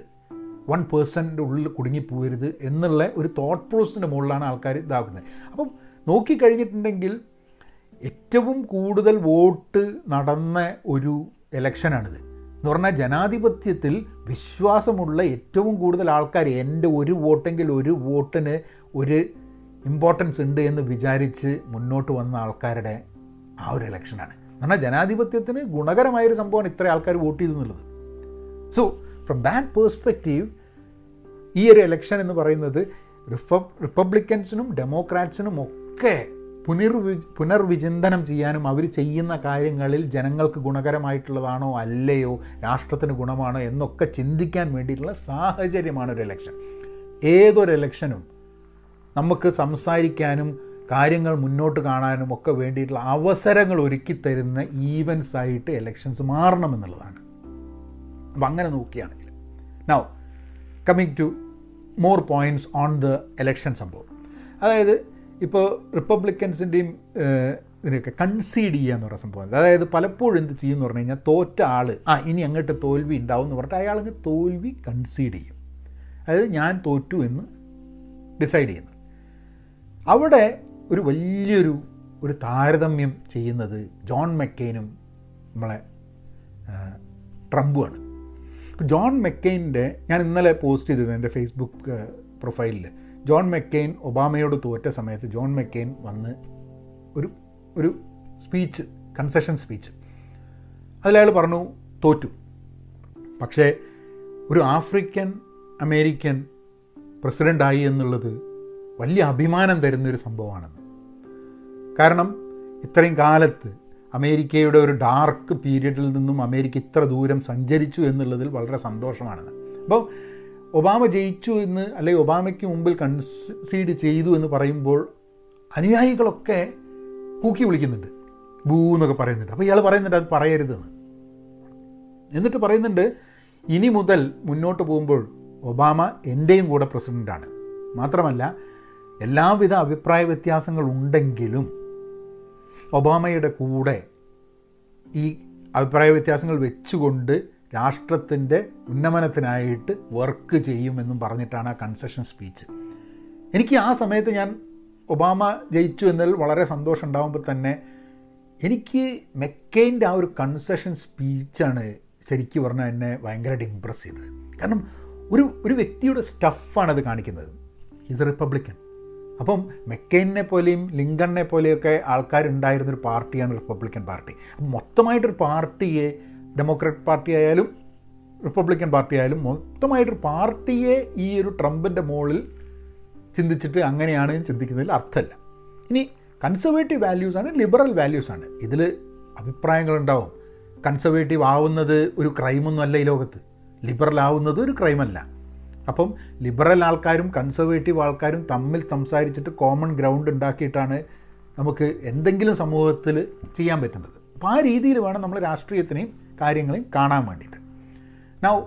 വൺ 0.68 0.82
പേഴ്സന്റെ 0.84 1.42
ഉള്ളിൽ 1.42 1.68
കുടുങ്ങിപ്പോവരുത് 1.68 2.48
എന്നുള്ള 2.62 3.12
ഒരു 3.16 3.28
തോട്ട് 3.38 3.64
പ്രോസസ്സിന്റെ 3.70 4.08
മുകളിലാണ് 4.08 4.44
ആൾക്കാർ 4.44 4.76
ഇതാക്കുന്നത് 4.78 5.24
അപ്പം 5.52 5.68
നോക്കിക്കഴിഞ്ഞിട്ടുണ്ടെങ്കിൽ 6.06 7.12
ഏറ്റവും 8.02 8.62
കൂടുതൽ 8.62 9.16
വോട്ട് 9.16 9.96
നടന്ന 10.08 10.74
ഒരു 10.86 11.26
ഇലക്ഷനാണിത്. 11.52 12.16
എന്ന് 12.16 12.70
പറഞ്ഞാൽ 12.70 12.90
ജനാധിപത്യത്തിൽ 12.90 14.06
വിശ്വാസമുള്ള 14.12 15.22
ഏറ്റവും 15.22 15.74
കൂടുതൽ 15.74 16.10
ആൾക്കാർ 16.10 16.48
എന്റെ 16.48 16.88
ഒരു 16.88 17.12
വോട്ടെങ്കിൽ 17.12 17.72
ഒരു 17.72 17.90
വോട്ടിന് 17.90 18.58
ഒരു 18.94 19.24
ഇമ്പോർട്ടൻസ് 19.86 20.40
ഉണ്ട് 20.40 20.60
എന്ന് 20.60 20.82
വിചാരിച്ച് 20.82 21.60
മുന്നോട്ട് 21.64 22.12
വന്ന 22.12 22.36
ആൾക്കാരുടെ 22.36 23.02
ആ 23.60 23.70
ഒരു 23.72 23.84
ഇലക്ഷനാണ്. 23.84 24.32
എന്ന് 24.32 24.60
പറഞ്ഞാൽ 24.60 24.76
ജനാധിപത്യത്തിന് 24.76 25.60
ഗുണകരമായൊരു 25.60 26.34
സംഭവമാണ് 26.34 26.68
ഇത്ര 26.68 26.88
ആൾക്കാർ 26.88 27.16
വോട്ട് 27.16 27.42
ചെയ്തെന്നുള്ളത്. 27.42 27.80
സോ 28.72 28.98
ഫ്രം 29.24 29.42
ദാറ്റ് 29.42 29.68
പേഴ്സ്പെക്റ്റീവ് 29.68 30.50
ഈ 31.56 31.70
ഒരു 31.70 31.80
ഇലക്ഷൻ 31.80 32.20
എന്ന് 32.20 32.34
പറയുന്നത് 32.34 32.86
റിപ്പബ്ലിക്കൻസിനും 33.82 34.74
ഡെമോക്രാറ്റ്സിനും 34.74 35.62
ഒക്കെ 35.62 36.26
പുനർവി 36.66 37.18
പുനർവിചിന്തനം 37.38 38.26
ചെയ്യാനും 38.26 38.68
അവർ 38.68 38.92
ചെയ്യുന്ന 38.92 39.36
കാര്യങ്ങളിൽ 39.36 40.10
ജനങ്ങൾക്ക് 40.10 40.60
ഗുണകരമായിട്ടുള്ളതാണോ 40.60 41.78
അല്ലയോ 41.78 42.40
രാഷ്ട്രത്തിന് 42.64 43.12
ഗുണമാണോ 43.12 43.60
എന്നൊക്കെ 43.60 44.04
ചിന്തിക്കാൻ 44.04 44.74
വേണ്ടിയിട്ടുള്ള 44.74 45.12
സാഹചര്യമാണ് 45.12 46.12
ഒരു 46.12 46.22
ഇലക്ഷൻ 46.22 46.52
ഏതൊരു 47.24 47.72
ഇലക്ഷനും 47.72 48.24
നമുക്ക് 49.16 49.50
സംസാരിക്കാനും 49.50 50.58
കാര്യങ്ങൾ 50.90 51.34
മുന്നോട്ട് 51.34 51.80
കാണാനും 51.80 52.34
ഒക്കെ 52.34 52.50
വേണ്ടിയിട്ടുള്ള 52.50 53.00
അവസരങ്ങൾ 53.00 53.80
ഒരുക്കി 53.80 54.22
തരുന്ന 54.26 54.66
ഈവൻസ് 54.72 55.36
ആയിട്ട് 55.36 55.70
ഇലക്ഷൻസ് 55.70 56.22
മാറണമെന്നുള്ളതാണ് 56.22 57.16
അപ്പം 58.34 58.46
അങ്ങനെ 58.46 58.68
നോക്കുകയാണെങ്കിൽ. 58.68 59.26
Now 59.88 60.00
coming 60.88 61.16
to 61.20 61.32
more 61.98 62.20
points 62.20 62.68
on 62.74 63.00
the 63.00 63.06
election 63.40 63.74
സംഭവം. 63.74 64.04
അതായത് 64.62 65.19
ഇപ്പോൾ 65.42 65.66
റിപ്പബ്ലിക്കൻസിന്റെയും 65.94 66.88
ഇതിനൊക്കെ 67.84 68.12
കൺസീഡ് 68.20 68.74
ചെയ്യുക 68.74 68.94
എന്ന് 68.94 69.06
പറയുന്ന 69.06 69.22
സംഭവം. 69.22 69.56
അതായത് 69.56 69.88
പലപ്പോഴും 69.88 70.38
എന്ത് 70.38 70.52
ചെയ്യുമെന്ന് 70.52 70.86
പറഞ്ഞു 70.86 70.98
കഴിഞ്ഞാൽ 70.98 71.18
തോറ്റ 71.28 71.62
ആൾ 71.62 71.96
ആ 72.08 72.18
ഇനി 72.18 72.40
അങ്ങോട്ട് 72.40 72.72
തോൽവി 72.84 73.16
ഉണ്ടാവും 73.16 73.44
എന്ന് 73.44 73.56
പറഞ്ഞിട്ട് 73.56 73.74
അയാളങ്ങ് 73.74 74.12
തോൽവി 74.26 74.76
കൺസീഡ് 74.88 75.32
ചെയ്യും. 75.32 75.56
അതായത് 76.28 76.52
ഞാൻ 76.52 76.80
തോറ്റു 76.86 77.16
എന്ന് 77.16 77.44
ഡിസൈഡ് 78.40 78.68
ചെയ്യുന്നു. 78.68 78.92
അവിടെ 80.08 80.60
ഒരു 80.90 81.00
വലിയൊരു 81.00 81.82
ഒരു 82.22 82.32
താരതമ്യം 82.32 83.12
ചെയ്യുന്നത് 83.30 83.90
ജോൺ 84.04 84.36
മെക്കെയിനും 84.36 84.86
നമ്മളെ 85.54 85.80
ട്രംപുമാണ്. 87.52 87.98
ജോൺ 88.88 89.22
മെക്കെയിന്റെ 89.22 90.00
ഞാൻ 90.10 90.20
ഇന്നലെ 90.20 90.52
പോസ്റ്റ് 90.52 90.90
ചെയ്തിരുന്നു 90.90 91.14
എന്റെ 91.14 91.28
ഫേസ്ബുക്ക് 91.28 92.08
പ്രൊഫൈലിൽ 92.42 92.86
ജോൺ 93.30 93.50
മെക്കെയിൻ 93.50 93.94
ഒബാമയോട് 94.02 94.56
തോറ്റ 94.64 94.88
സമയത്ത് 94.88 95.26
ജോൺ 95.26 95.50
മെക്കെയിൻ 95.54 95.94
വന്ന് 96.00 96.30
ഒരു 97.16 97.28
ഒരു 97.76 97.90
സ്പീച്ച് 98.44 98.82
കൺസെഷൻ 99.20 99.56
സ്പീച്ച് 99.56 99.90
അതിലയാൾ 101.04 101.30
പറഞ്ഞു 101.30 101.66
തോറ്റു. 102.04 102.26
പക്ഷേ 103.42 103.76
ഒരു 104.50 104.60
ആഫ്രിക്കൻ 104.60 105.32
അമേരിക്കൻ 105.82 106.44
പ്രസിഡന്റായി 107.24 107.78
എന്നുള്ളത് 107.78 108.32
വലിയ 109.00 109.22
അഭിമാനം 109.22 109.80
തരുന്നൊരു 109.80 110.16
സംഭവമാണെന്ന്. 110.16 110.80
കാരണം 111.98 112.34
ഇത്രയും 112.84 113.16
കാലത്ത് 113.16 113.70
അമേരിക്കയുടെ 114.14 114.78
ഒരു 114.78 114.92
ഡാർക്ക് 114.92 115.54
പീരീഡിൽ 115.54 116.12
നിന്നും 116.12 116.42
അമേരിക്ക 116.42 116.76
ഇത്ര 116.76 117.04
ദൂരം 117.04 117.40
സഞ്ചരിച്ചു 117.40 118.00
എന്നുള്ളതിൽ 118.00 118.48
വളരെ 118.48 118.76
സന്തോഷമാണെന്ന്. 118.76 119.52
അപ്പോൾ 119.82 120.02
ഒബാമ 120.74 121.06
ജയിച്ചു 121.06 121.50
എന്ന് 121.50 121.80
അല്ലെങ്കിൽ 121.80 122.20
ഒബാമയ്ക്ക് 122.20 122.66
മുമ്പിൽ 122.66 122.96
കൺസീഡ് 123.02 123.92
ചെയ്തു 123.92 124.36
എന്ന് 124.36 124.48
പറയുമ്പോൾ 124.48 125.12
അനുയായികളൊക്കെ 125.76 126.72
കൂക്കി 127.42 127.64
വിളിക്കുന്നുണ്ട്. 127.64 128.06
ബൂ 128.66 128.94
എന്നൊക്കെ 128.94 129.14
പറയുന്നുണ്ട്. 129.14 129.52
അപ്പോൾ 129.52 129.64
ഇയാൾ 129.64 129.80
പറയുന്നുണ്ട് 129.80 130.16
അത് 130.16 130.26
പറയരുതെന്ന്. 130.32 130.88
എന്നിട്ട് 132.36 132.56
പറയുന്നുണ്ട് 132.56 133.12
ഇനി 133.68 133.88
മുതൽ 133.88 134.32
മുന്നോട്ട് 134.44 134.82
പോകുമ്പോൾ 134.82 135.28
ഒബാമ 135.62 136.12
എന്റെയും 136.26 136.68
കൂടെ 136.68 136.84
പ്രസിഡന്റാണ് 136.84 137.46
മാത്രമല്ല 137.96 138.54
എല്ലാവിധ 139.22 139.74
അഭിപ്രായ 139.74 140.24
വ്യത്യാസങ്ങൾ 140.24 140.84
ഉണ്ടെങ്കിലും 140.84 141.72
ഒബാമയുടെ 142.92 143.48
കൂടെ 143.48 144.04
ഈ 145.14 145.36
അഭിപ്രായ 145.76 146.10
വ്യത്യാസങ്ങൾ 146.10 146.60
വെച്ചുകൊണ്ട് 146.60 147.59
രാഷ്ട്രത്തിന്റെ 147.74 148.68
ഉന്നമനത്തിനായിട്ട് 148.88 149.92
വർക്ക് 150.12 150.56
ചെയ്യുമെന്നും 150.56 151.20
പറഞ്ഞിട്ടാണ് 151.20 151.68
ആ 151.68 151.72
കൺസെഷൻ 151.72 152.24
സ്പീച്ച് 152.24 152.64
എനിക്ക് 153.54 153.76
ആ 153.76 153.92
സമയത്ത് 153.92 154.30
ഞാൻ 154.30 154.60
ഒബാമ 155.08 155.60
ജയിച്ചു 155.72 156.06
എന്നതിൽ 156.06 156.34
വളരെ 156.34 156.64
സന്തോഷം 156.64 157.06
ഉണ്ടാകുമ്പോൾ 157.06 157.44
തന്നെ 157.50 157.82
എനിക്ക് 158.62 159.20
മെക്കെയിന്റെ 159.36 160.06
ആ 160.06 160.10
ഒരു 160.10 160.34
കൺസെഷൻ 160.40 160.94
സ്പീച്ചാണ് 160.94 161.94
ശരിക്കും 162.28 162.62
പറഞ്ഞാൽ 162.62 162.86
എന്നെ 162.86 163.18
ഭയങ്കരമായിട്ട് 163.22 163.64
ഇമ്പ്രസ് 163.64 164.02
ചെയ്തത്. 164.02 164.56
കാരണം 164.60 164.90
ഒരു 165.30 165.62
ഒരു 165.64 165.74
വ്യക്തിയുടെ 165.74 166.20
സ്റ്റഫാണ് 166.20 166.90
അത് 166.90 167.04
കാണിക്കുന്നത്. 167.04 167.48
ഈസ് 168.10 168.22
എ 168.22 168.26
റിപ്പബ്ലിക്കൻ 168.26 168.74
അപ്പം 169.40 169.68
മെക്കെയിനെ 169.88 170.42
പോലെയും 170.42 170.88
ലിങ്കണിനെ 170.88 171.42
പോലെയൊക്കെ 171.42 172.02
ആൾക്കാരുണ്ടായിരുന്നൊരു 172.06 173.00
പാർട്ടിയാണ് 173.04 173.52
റിപ്പബ്ലിക്കൻ 173.54 174.04
പാർട്ടി 174.04 174.32
അപ്പം 174.32 174.70
മൊത്തമായിട്ടൊരു 174.70 175.36
പാർട്ടിയെ 175.40 176.20
ഡെമോക്രാറ്റ് 176.58 177.04
പാർട്ടി 177.08 177.32
ആയാലും 177.32 177.68
റിപ്പബ്ലിക്കൻ 178.44 178.90
പാർട്ടി 178.90 179.16
ആയാലും 179.16 179.44
മൊത്തമായിട്ടൊരു 179.44 180.18
പാർട്ടിയെ 180.24 181.12
ഈ 181.16 181.40
ഒരു 181.40 181.48
ട്രംപിന്റെ 181.48 182.00
മുകളിൽ 182.00 182.40
ചിന്തിച്ചിട്ട് 183.36 183.78
അങ്ങനെയാണ് 183.78 184.44
ചിന്തിക്കുന്നതിൽ 184.46 184.92
അർത്ഥമല്ല. 184.92 185.32
ഇനി 185.90 186.02
കൺസർവേറ്റീവ് 186.44 187.02
വാല്യൂസാണ് 187.04 187.48
ലിബറൽ 187.60 187.92
വാല്യൂസാണ് 187.92 188.46
ഇതിൽ 188.62 188.80
അഭിപ്രായങ്ങളുണ്ടാവും 189.38 190.30
കൺസർവേറ്റീവ് 190.86 191.42
ആവുന്നത് 191.42 192.12
ഒരു 192.18 192.34
ക്രൈമൊന്നും 192.38 192.82
അല്ല 192.82 192.96
ഈ 192.96 193.02
ലോകത്ത്. 193.02 193.38
ലിബറൽ 193.84 194.20
ആവുന്നത് 194.20 194.60
ഒരു 194.60 194.72
ക്രൈമല്ല 194.80 195.18
അപ്പം 195.88 196.14
ലിബറൽ 196.42 196.84
ആൾക്കാരും 196.84 197.32
കൺസർവേറ്റീവ് 197.36 198.00
ആൾക്കാരും 198.00 198.46
തമ്മിൽ 198.50 198.88
സംസാരിച്ചിട്ട് 198.88 199.50
കോമൺ 199.50 199.96
ഗ്രൗണ്ട് 199.96 200.30
ഉണ്ടാക്കിയിട്ടാണ് 200.30 201.04
നമുക്ക് 201.58 201.84
എന്തെങ്കിലും 202.02 202.56
സമൂഹത്തിൽ 202.56 203.28
ചെയ്യാൻ 203.56 203.82
പറ്റുന്നത്. 203.82 204.16
അപ്പോൾ 204.34 204.48
ആ 204.48 204.60
രീതിയിൽ 204.60 204.98
വേണം 204.98 205.20
നമ്മൾ 205.20 205.38
രാഷ്ട്രീയത്തിനെയും 205.40 206.10
കാര്യങ്ങളെയും 206.40 206.86
കാണാൻ 206.94 207.26
വേണ്ടിയിട്ട്. 207.26 207.56
നൗ 208.44 208.60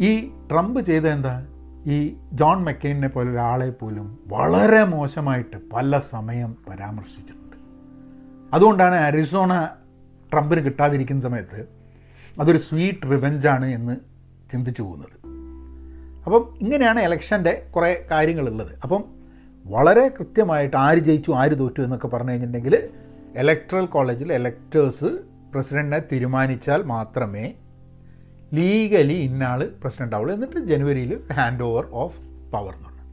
ഈ 0.00 0.30
ട്രംപ് 0.50 0.80
ചെയ്ത 0.80 1.02
എന്താ? 1.02 1.46
ഈ 1.86 2.16
ജോൺ 2.32 2.64
മെക്കെയിനെ 2.64 3.08
പോലെ 3.08 3.30
ഒരാളെ 3.30 3.70
പോലും 3.70 4.18
വളരെ 4.26 4.84
മോശമായിട്ട് 4.84 5.70
പല 5.72 5.98
സമയം 5.98 6.56
പരാമർശിച്ചിട്ടുണ്ട്. 6.68 7.56
അതുകൊണ്ടാണ് 8.54 8.94
അരിസോണ 8.94 9.68
ട്രംപിന് 10.32 10.60
കിട്ടാതിരിക്കുന്ന 10.60 11.20
സമയത്ത് 11.20 11.68
അതൊരു 12.40 12.58
സ്വീറ്റ് 12.58 13.10
റിവെഞ്ചാണ് 13.10 13.64
എന്ന് 13.64 13.96
ചിന്തിച്ചു 14.52 14.82
പോകുന്നത്. 14.82 15.26
അപ്പം 16.24 16.58
ഇങ്ങനെയാണ് 16.60 17.00
ഇലക്ഷന്റെ 17.00 17.66
കുറേ 17.76 18.06
കാര്യങ്ങളുള്ളത്. 18.10 18.78
അപ്പം 18.82 19.04
വളരെ 19.66 20.08
കൃത്യമായിട്ട് 20.08 20.76
ആര് 20.76 20.98
ജയിച്ചു 20.98 21.30
ആര് 21.30 21.58
തോറ്റു 21.58 21.82
എന്നൊക്കെ 21.82 22.08
പറഞ്ഞു 22.08 22.30
കഴിഞ്ഞിട്ടുണ്ടെങ്കിൽ 22.30 22.88
ഇലക്ട്രൽ 23.36 23.86
കോളേജിൽ 23.86 24.32
ഇലക്ടേഴ്സ് 24.32 25.18
പ്രസിഡന്റിനെ 25.52 25.98
തീരുമാനിച്ചാൽ 26.12 26.82
മാത്രമേ 26.82 27.54
ലീഗലി 28.54 29.18
ഇന്നാൾ 29.28 29.72
പ്രസിഡന്റ് 29.82 30.16
ആവുള്ളൂ. 30.16 30.34
എന്നിട്ട് 30.34 30.60
ജനുവരിയിൽ 30.60 31.22
ഹാൻഡ് 31.32 31.62
ഓവർ 31.62 31.86
ഓഫ് 31.92 32.18
പവർ 32.52 32.72
എന്ന് 32.74 32.84
പറഞ്ഞു. 32.84 33.04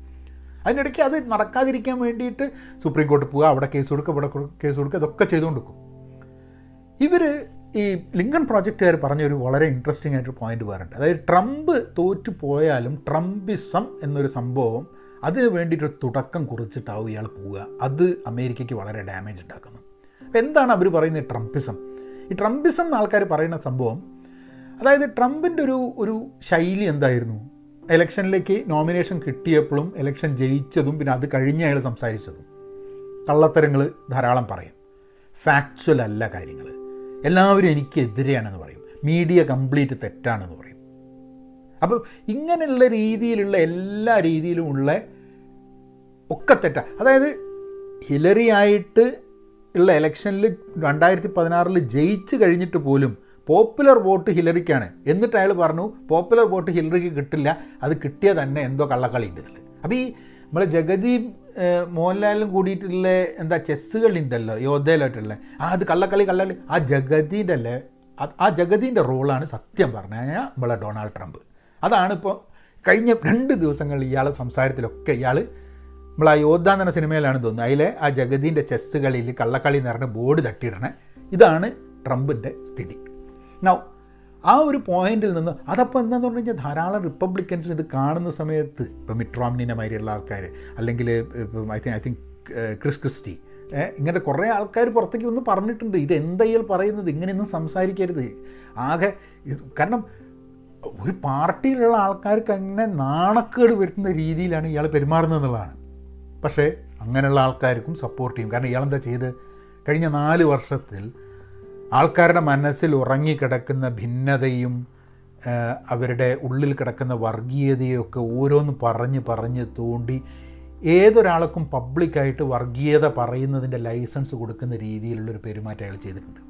അതിനിടയ്ക്ക് 0.66 1.02
അത് 1.02 1.32
നടക്കാതിരിക്കാൻ 1.32 2.00
വേണ്ടിയിട്ട് 2.00 2.52
സുപ്രീം 2.84 3.08
കോർട്ടിൽ 3.08 3.28
പോവുക 3.28 3.46
അവിടെ 3.46 3.70
കേസ് 3.76 3.90
കൊടുക്കുക 3.90 4.14
ഇവിടെ 4.14 4.30
കേസ് 4.64 4.78
കൊടുക്കുക 4.78 5.00
ഇതൊക്കെ 5.00 5.26
ചെയ്തുകൊണ്ട് 5.26 5.60
വെക്കും 5.60 5.82
ഇവർ 7.02 7.24
ഈ 7.76 7.84
ലിങ്കൺ 8.16 8.44
പ്രോജക്റ്റുകാർ 8.48 8.96
പറഞ്ഞൊരു 8.96 9.34
വളരെ 9.34 9.66
ഇൻട്രസ്റ്റിംഗ് 9.66 10.16
ആയിട്ടൊരു 10.16 10.38
പോയിന്റ് 10.40 10.66
വേറുണ്ട്. 10.66 10.96
അതായത് 10.96 11.20
ട്രംപ് 11.30 11.76
തോറ്റു 11.98 12.32
പോയാലും 12.42 13.04
ട്രംപിസം 13.08 13.88
എന്നൊരു 14.04 14.28
സംഭവം 14.28 14.88
അതിന് 15.24 15.48
വേണ്ടിയിട്ടൊരു 15.48 15.94
തുടക്കം 16.04 16.46
കുറിച്ചിട്ടാവും 16.46 17.10
ഇയാൾ 17.10 17.26
പോവുക. 17.26 17.66
അത് 17.82 18.18
അമേരിക്കയ്ക്ക് 18.28 18.74
വളരെ 18.74 19.02
ഡാമേജ് 19.02 19.42
ഉണ്ടാക്കുന്നു. 19.42 19.80
അപ്പോൾ 20.22 20.38
എന്താണ് 20.38 20.72
അവർ 20.72 20.88
പറയുന്നത് 20.88 21.26
ട്രംപിസം? 21.32 21.95
ഈ 22.32 22.36
ട്രംപിസം 22.36 22.86
എന്ന 22.86 22.96
ആൾക്കാർ 22.96 23.24
പറയുന്ന 23.24 23.58
സംഭവം 23.58 24.04
അതായത് 24.82 25.10
ട്രംപിന്റെ 25.10 25.64
ഒരു 25.64 25.94
ഒരു 25.98 26.28
ശൈലി 26.42 26.84
എന്തായിരുന്നു? 26.84 27.50
ഇലക്ഷനിലേക്ക് 27.92 28.64
നോമിനേഷൻ 28.68 29.22
കിട്ടിയപ്പോഴും 29.28 29.94
ഇലക്ഷൻ 29.96 30.38
ജയിച്ചതും 30.38 31.00
പിന്നെ 31.00 31.14
അത് 31.14 31.30
കഴിഞ്ഞ് 31.34 31.66
അയാൾ 31.66 31.80
സംസാരിച്ചതും. 31.80 32.46
കള്ളത്തരങ്ങൾ 33.30 33.92
ധാരാളം 34.12 34.48
പറയും. 34.52 34.72
ഫാക്ച്വൽ 35.44 36.02
അല്ല 36.02 36.28
കാര്യങ്ങൾ 36.28 36.66
എല്ലാവരും 37.26 37.68
എനിക്കെതിരെയാണെന്ന് 37.68 38.60
പറയും. 38.60 38.82
മീഡിയ 39.04 39.44
കംപ്ലീറ്റ് 39.44 39.94
തെറ്റാണെന്ന് 40.04 40.56
പറയും. 40.56 40.76
അപ്പം 41.84 42.04
ഇങ്ങനെയുള്ള 42.28 42.88
രീതിയിലുള്ള 42.88 43.58
എല്ലാ 43.58 44.20
രീതിയിലുമുള്ള 44.20 45.02
ഒക്കെ 46.32 46.54
തെറ്റാണ് 46.54 47.00
അതായത് 47.00 47.46
ഹിലറി 48.08 48.50
ആയിട്ട് 48.50 49.25
ഉള്ള 49.80 49.92
ഇലക്ഷനിൽ 50.00 50.46
രണ്ടായിരത്തി 50.86 51.30
പതിനാറിൽ 51.38 51.78
ജയിച്ച് 51.96 52.36
കഴിഞ്ഞിട്ട് 52.42 52.80
പോലും 52.88 53.12
പോപ്പുലർ 53.48 53.98
വോട്ട് 54.06 54.30
ഹിലറിക്കാണ്. 54.38 54.88
എന്നിട്ട് 55.12 55.36
അയാൾ 55.40 55.52
പറഞ്ഞു 55.64 55.86
പോപ്പുലർ 56.12 56.46
വോട്ട് 56.54 56.70
ഹിലറിക്ക് 56.78 57.12
കിട്ടില്ല 57.18 57.50
അത് 57.86 57.94
കിട്ടിയ 58.04 58.30
തന്നെ 58.40 58.62
എന്തോ 58.70 58.86
കള്ളക്കളി 58.94 59.28
ഉണ്ട്. 59.32 59.42
ഇതിൽ 59.44 59.58
അപ്പോൾ 59.84 59.98
ഈ 60.02 60.04
നമ്മളെ 60.48 60.68
ജഗദീപ് 60.76 61.28
മോഹൻലാലും 61.98 62.48
കൂടിയിട്ടുള്ള 62.54 63.10
എന്താ 63.42 63.58
ചെസ്സുകളുണ്ടല്ലോ 63.68 64.56
യോദ്ധയിലായിട്ടുള്ള 64.68 65.34
ആ 65.62 65.68
അത് 65.76 65.84
കള്ളക്കളി 65.92 66.24
കള്ളക്കളി 66.30 66.56
ആ 66.74 66.78
ജഗതിന്റെ 66.92 67.54
അല്ലേ 67.60 67.76
ആ 68.42 68.48
ജഗതിന്റെ 68.60 69.02
റോളാണ് 69.12 69.46
സത്യം 69.54 69.90
പറഞ്ഞു 69.96 70.18
കഴിഞ്ഞാൽ 70.20 70.46
നമ്മളെ 70.56 70.76
ഡൊണാൾഡ് 70.84 71.14
ട്രംപ്. 71.18 71.40
അതാണ് 71.82 72.14
ഇപ്പോൾ 72.20 72.36
കഴിഞ്ഞ 72.86 73.12
രണ്ട് 73.30 73.54
ദിവസങ്ങളിൽ 73.64 74.04
ഇയാളെ 74.10 74.32
സംസാരത്തിലൊക്കെ 74.42 75.14
ഇയാൾ 75.20 75.38
നമ്മൾ 76.18 76.30
യോദ്ധ 76.48 76.68
എന്ന 76.74 76.92
സിനിമയിലാണ് 76.96 77.38
തോന്നുന്നത്. 77.44 77.68
അതിലെ 77.70 77.88
ആ 78.04 78.10
ജഗതിന്റെ 78.18 78.62
ചെസ്സ് 78.70 78.98
കളിയിൽ 79.04 79.30
കള്ളക്കളി 79.40 79.78
എന്ന് 79.80 79.90
പറഞ്ഞ 79.90 80.08
ബോർഡ് 80.18 80.42
തട്ടിയിടണേ. 80.46 80.90
ഇതാണ് 81.36 81.68
ട്രംപിന്റെ 82.06 82.52
സ്ഥിതി. 82.70 82.96
നൗ 83.68 83.76
ആ 84.44 84.54
ഒരു 84.70 84.80
പോയിന്റിൽ 84.88 85.32
നിന്ന് 85.38 85.54
അതപ്പോൾ 85.72 86.00
എന്താണെന്ന് 86.04 86.28
പറഞ്ഞു 86.28 86.42
കഴിഞ്ഞാൽ 86.42 86.58
ധാരാളം 86.64 87.04
റിപ്പബ്ലിക്കൻസിൽ 87.10 87.72
ഇത് 87.78 87.84
കാണുന്ന 87.96 88.32
സമയത്ത് 88.40 88.84
ഇപ്പോൾ 89.02 89.16
മിട്രോമിനിനെ 89.22 89.76
മാതിരിയുള്ള 89.82 90.10
ആൾക്കാർ 90.16 90.44
അല്ലെങ്കിൽ 90.80 91.08
ഇപ്പം 91.44 91.76
I 91.78 91.80
think 91.86 91.96
I 91.98 92.02
think 92.08 92.20
Chris 92.82 93.02
Christie 93.04 93.36
ഇങ്ങനത്തെ 94.00 94.24
കുറേ 94.32 94.50
ആൾക്കാർ 94.58 94.88
പുറത്തേക്ക് 94.98 95.28
വന്ന് 95.30 95.46
പറഞ്ഞിട്ടുണ്ട്. 95.52 95.98
ഇത് 96.06 96.14
എന്താ 96.22 96.46
ഇയാൾ 96.50 96.64
പറയുന്നത്? 96.74 97.10
ഇങ്ങനെയൊന്നും 97.16 97.50
സംസാരിക്കരുത്. 97.58 98.26
ആകെ 98.90 99.10
കാരണം 99.80 100.02
ഒരു 101.04 101.14
പാർട്ടിയിലുള്ള 101.24 101.98
ആൾക്കാർക്ക് 102.08 102.54
അങ്ങനെ 102.60 102.86
നാണക്കേട് 103.06 103.74
വരുത്തുന്ന 103.80 104.12
രീതിയിലാണ് 104.24 104.68
ഇയാൾ 104.74 104.88
പെരുമാറുന്നത് 104.96 105.40
എന്നുള്ളതാണ്. 105.42 105.76
പക്ഷേ 106.46 106.66
അങ്ങനെയുള്ള 107.02 107.40
ആൾക്കാർക്കും 107.40 107.96
സപ്പോർട്ട് 107.96 108.36
ചെയ്യും. 108.38 108.52
കാരണം 108.52 108.68
ഇയാളെന്താ 108.68 108.98
ചെയ്ത്? 108.98 109.34
കഴിഞ്ഞ 109.90 110.08
നാല് 110.08 110.44
വർഷത്തിൽ 110.44 111.12
ആൾക്കാരുടെ 111.94 112.40
മനസ്സിൽ 112.40 112.96
ഉറങ്ങിക്കിടക്കുന്ന 112.96 113.90
ഭിന്നതയും 113.90 114.88
അവരുടെ 115.90 116.38
ഉള്ളിൽ 116.44 116.74
കിടക്കുന്ന 116.74 117.14
വർഗീയതയൊക്കെ 117.14 118.20
ഓരോന്ന് 118.20 118.74
പറഞ്ഞ് 118.84 119.22
പറഞ്ഞ് 119.30 119.66
തോണ്ടി 119.78 120.22
ഏതൊരാൾക്കും 120.84 121.66
പബ്ലിക്കായിട്ട് 121.66 122.44
വർഗീയത 122.44 123.06
പറയുന്നതിന്റെ 123.08 123.78
ലൈസൻസ് 123.78 124.36
കൊടുക്കുന്ന 124.36 124.76
രീതിയിലുള്ളൊരു 124.76 125.42
പെരുമാറ്റം 125.46 125.86
അയാൾ 125.86 125.96
ചെയ്തിട്ടുണ്ട്. 125.96 126.42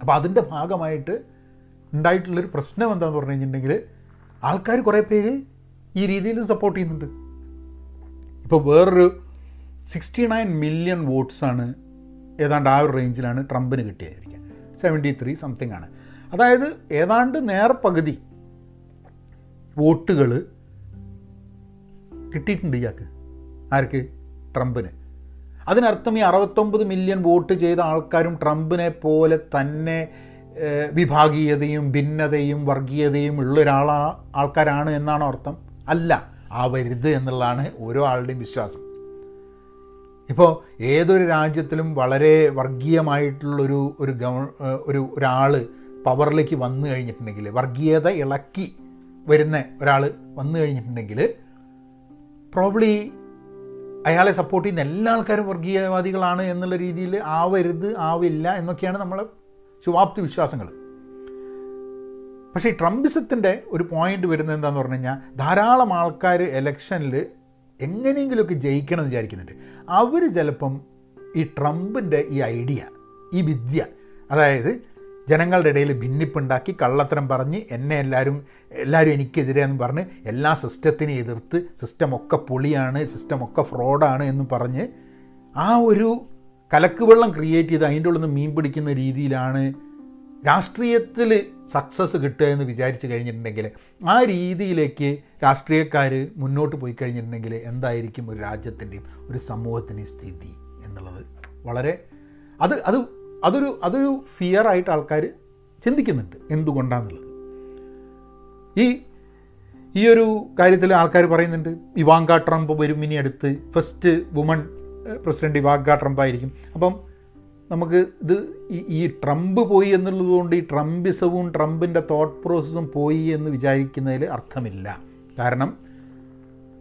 അപ്പോൾ 0.00 0.12
അതിന്റെ 0.12 0.40
ഭാഗമായിട്ട് 0.40 1.14
ഉണ്ടായിട്ടുള്ളൊരു 1.92 2.50
പ്രശ്നം 2.54 2.92
എന്താണെന്ന് 2.92 3.18
പറഞ്ഞു 3.18 3.32
കഴിഞ്ഞിട്ടുണ്ടെങ്കിൽ 3.32 3.82
ആൾക്കാർ 4.44 4.80
കുറേ 4.80 5.00
പേര് 5.00 5.34
ഈ 5.96 6.06
രീതിയിൽ 6.06 6.42
സപ്പോർട്ട് 6.42 6.80
ചെയ്യുന്നുണ്ട്. 6.80 7.23
ഇപ്പോൾ 8.44 8.62
വേറൊരു 8.64 9.20
സിക്സ്റ്റി 9.88 10.26
നയൻ 10.26 10.46
മില്യൺ 10.46 11.06
വോട്ട്സാണ് 11.06 11.74
ഏതാണ്ട് 12.40 12.70
ആ 12.70 12.78
ഒരു 12.78 12.92
റേഞ്ചിലാണ് 12.92 13.48
ട്രംപിന് 13.50 13.82
കിട്ടിയതായിരിക്കുക 13.82 14.76
സെവന്റി 14.76 15.16
ത്രീ 15.22 15.34
സംതിങ് 15.34 15.72
ആണ്. 15.72 15.88
അതായത് 16.32 16.76
ഏതാണ്ട് 16.92 17.48
നേർപകുതി 17.48 18.18
വോട്ടുകൾ 19.78 20.42
കിട്ടിയിട്ടുണ്ട് 22.34 22.76
ഇയാൾക്ക്. 22.76 23.06
ആർക്ക്? 23.74 24.08
ട്രംപിന്. 24.56 24.88
അതിനർത്ഥം 25.68 26.18
ഈ 26.18 26.20
അറുപത്തൊമ്പത് 26.20 26.84
മില്യൺ 26.84 27.22
വോട്ട് 27.22 27.52
ചെയ്ത 27.52 27.80
ആൾക്കാരും 27.80 28.38
ട്രംപിനെ 28.42 28.88
പോലെ 28.88 29.36
തന്നെ 29.36 30.08
വിഭാഗീയതയും 30.92 31.92
ഭിന്നതയും 31.92 32.66
വർഗീയതയും 32.66 33.38
ഉള്ള 33.38 33.60
ഒരാളാ 33.60 34.18
ആൾക്കാരാണ് 34.36 34.90
എന്നാണോ 34.90 35.26
അർത്ഥം. 35.28 35.56
അല്ല. 35.88 36.33
ആവരുത് 36.54 37.08
എന്നുള്ളതാണ് 37.08 37.70
ഓരോ 37.78 38.06
ആളുടെയും 38.06 38.38
വിശ്വാസം. 38.38 38.80
ഇപ്പോൾ 40.30 40.50
ഏതൊരു 40.82 41.24
രാജ്യത്തിലും 41.24 41.94
വളരെ 41.94 42.48
വർഗീയമായിട്ടുള്ളൊരു 42.48 43.96
ഒരു 44.00 44.12
ഗവ 44.12 44.46
ഒരു 44.86 45.08
ഒരാൾ 45.16 45.66
പവറിലേക്ക് 46.06 46.56
വന്നു 46.56 46.88
കഴിഞ്ഞിട്ടുണ്ടെങ്കിൽ 46.88 47.48
വർഗീയത 47.48 48.08
ഇളക്കി 48.08 48.66
വരുന്ന 49.28 49.64
ഒരാൾ 49.82 50.02
വന്നു 50.34 50.58
കഴിഞ്ഞിട്ടുണ്ടെങ്കിൽ 50.58 51.20
പ്രോബ്ലി 52.52 53.12
അയാളെ 54.06 54.32
സപ്പോർട്ട് 54.32 54.68
ചെയ്യുന്ന 54.68 54.90
എല്ലാ 54.90 55.12
ആൾക്കാരും 55.12 55.46
വർഗീയവാദികളാണ് 55.48 56.42
എന്നുള്ള 56.42 56.76
രീതിയിൽ 56.76 57.20
ആവരുത് 57.34 57.96
ആവില്ല 57.98 58.54
എന്നൊക്കെയാണ് 58.56 58.98
നമ്മളെ 58.98 59.24
ശുഭാപ്തി 59.86 60.20
വിശ്വാസങ്ങൾ 60.20 60.68
പക്ഷേ 62.54 62.68
ഈ 62.68 62.76
ട്രംപിസത്തിന്റെ 62.80 63.62
ഒരു 63.66 63.82
പോയിന്റ് 63.82 64.26
വരുന്നത് 64.26 64.56
എന്താണെന്ന് 64.56 64.80
പറഞ്ഞു 64.80 64.94
കഴിഞ്ഞാൽ 64.94 65.36
ധാരാളം 65.36 65.92
ആൾക്കാർ 65.92 66.42
എലക്ഷനിൽ 66.42 67.14
എങ്ങനെയെങ്കിലുമൊക്കെ 67.80 68.54
ജയിക്കണം 68.54 69.00
എന്ന് 69.00 69.10
വിചാരിക്കുന്നുണ്ട്. 69.10 69.52
അവർ 69.88 70.32
ചിലപ്പം 70.32 70.80
ഈ 71.36 71.44
ട്രംപിന്റെ 71.58 72.26
ഈ 72.30 72.40
ഐഡിയ 72.42 72.80
ഈ 73.34 73.42
വിദ്യ 73.42 73.86
അതായത് 74.30 74.70
ജനങ്ങളുടെ 75.28 75.68
ഇടയിൽ 75.68 75.92
ഭിന്നിപ്പുണ്ടാക്കി 75.92 76.76
കള്ളത്തരം 76.82 77.28
പറഞ്ഞ് 77.28 77.60
എന്നെ 77.70 77.96
എല്ലാവരും 77.96 78.36
എല്ലാവരും 78.72 79.12
എനിക്കെതിരെ 79.12 79.62
എന്ന് 79.62 79.78
പറഞ്ഞ് 79.78 80.04
എല്ലാ 80.24 80.54
സിസ്റ്റത്തിനെ 80.54 81.14
എതിർത്ത് 81.14 81.62
സിസ്റ്റമൊക്കെ 81.76 82.36
പൊളിയാണ് 82.48 83.06
സിസ്റ്റമൊക്കെ 83.06 83.62
ഫ്രോഡാണ് 83.62 84.24
എന്ന് 84.24 84.44
പറഞ്ഞ് 84.52 84.84
ആ 85.54 85.76
ഒരു 85.78 86.08
കലക്ക് 86.72 87.04
വെള്ളം 87.04 87.30
ക്രിയേറ്റ് 87.36 87.68
ചെയ്ത് 87.68 87.84
അതിന്റെ 87.84 88.08
ഉള്ളിൽ 88.08 88.20
നിന്ന് 88.20 88.34
മീൻ 88.34 88.54
പിടിക്കുന്ന 88.54 88.92
രീതിയിലാണ് 88.92 89.62
രാഷ്ട്രീയത്തിൽ 90.46 91.30
സക്സസ് 91.68 92.16
കിട്ടുക 92.16 92.46
എന്ന് 92.46 92.64
വിചാരിച്ച് 92.64 93.06
കഴിഞ്ഞിട്ടുണ്ടെങ്കിൽ 93.06 93.70
ആ 94.08 94.22
രീതിയിലേക്ക് 94.22 95.18
രാഷ്ട്രീയക്കാർ 95.44 96.28
മുന്നോട്ട് 96.36 96.76
പോയി 96.76 96.96
കഴിഞ്ഞിട്ടുണ്ടെങ്കിൽ 97.02 97.54
എന്തായിരിക്കും 97.54 98.30
ഒരു 98.30 98.38
രാജ്യത്തിന്റെയും 98.38 99.04
ഒരു 99.30 99.38
സമൂഹത്തിന്റെയും 99.38 100.08
സ്ഥിതി 100.08 100.52
എന്നുള്ളത്. 100.86 101.24
വളരെ 101.62 102.04
അത് 102.60 102.82
അത് 102.82 102.98
അതൊരു 103.44 103.80
അതൊരു 103.84 104.24
ഫിയർ 104.38 104.68
ആയിട്ട് 104.68 104.90
ആൾക്കാർ 104.90 105.32
ചിന്തിക്കുന്നുണ്ട് 105.84 106.36
എന്തുകൊണ്ടാണെന്നുള്ളത് 106.50 107.30
ഈ 108.80 109.00
ഈ 109.96 110.08
ഒരു 110.08 110.46
കാര്യത്തിൽ 110.60 110.94
ആൾക്കാർ 110.94 111.24
പറയുന്നുണ്ട് 111.26 111.68
ഇവാങ്ക 111.96 112.36
ട്രംപ് 112.36 112.72
വരും 112.72 113.04
ഇനി 113.04 113.14
അടുത്ത് 113.14 113.70
first 113.70 114.22
woman 114.32 114.60
president 115.24 115.58
Ivanka 115.58 115.94
Trump 115.94 116.20
ആയിരിക്കും 116.20 116.52
അപ്പം 116.74 117.13
നമുക്ക് 117.74 118.00
ഇത് 118.22 118.36
ഈ- 118.70 119.12
ട്രംപ് 119.22 119.60
പോയി 119.68 119.88
എന്നുള്ളത് 119.88 120.28
കൊണ്ട് 120.28 120.56
ഈ 120.56 120.62
ട്രംപിസവും 120.70 121.54
ട്രംപിന്റെ 121.54 122.00
തോട്ട് 122.10 122.42
പ്രോസസ്സും 122.44 122.90
പോയി 122.94 123.22
എന്ന് 123.28 123.50
വിചാരിക്കുന്നതിൽ 123.50 124.24
അർത്ഥമില്ല. 124.30 124.86
കാരണം 125.38 125.70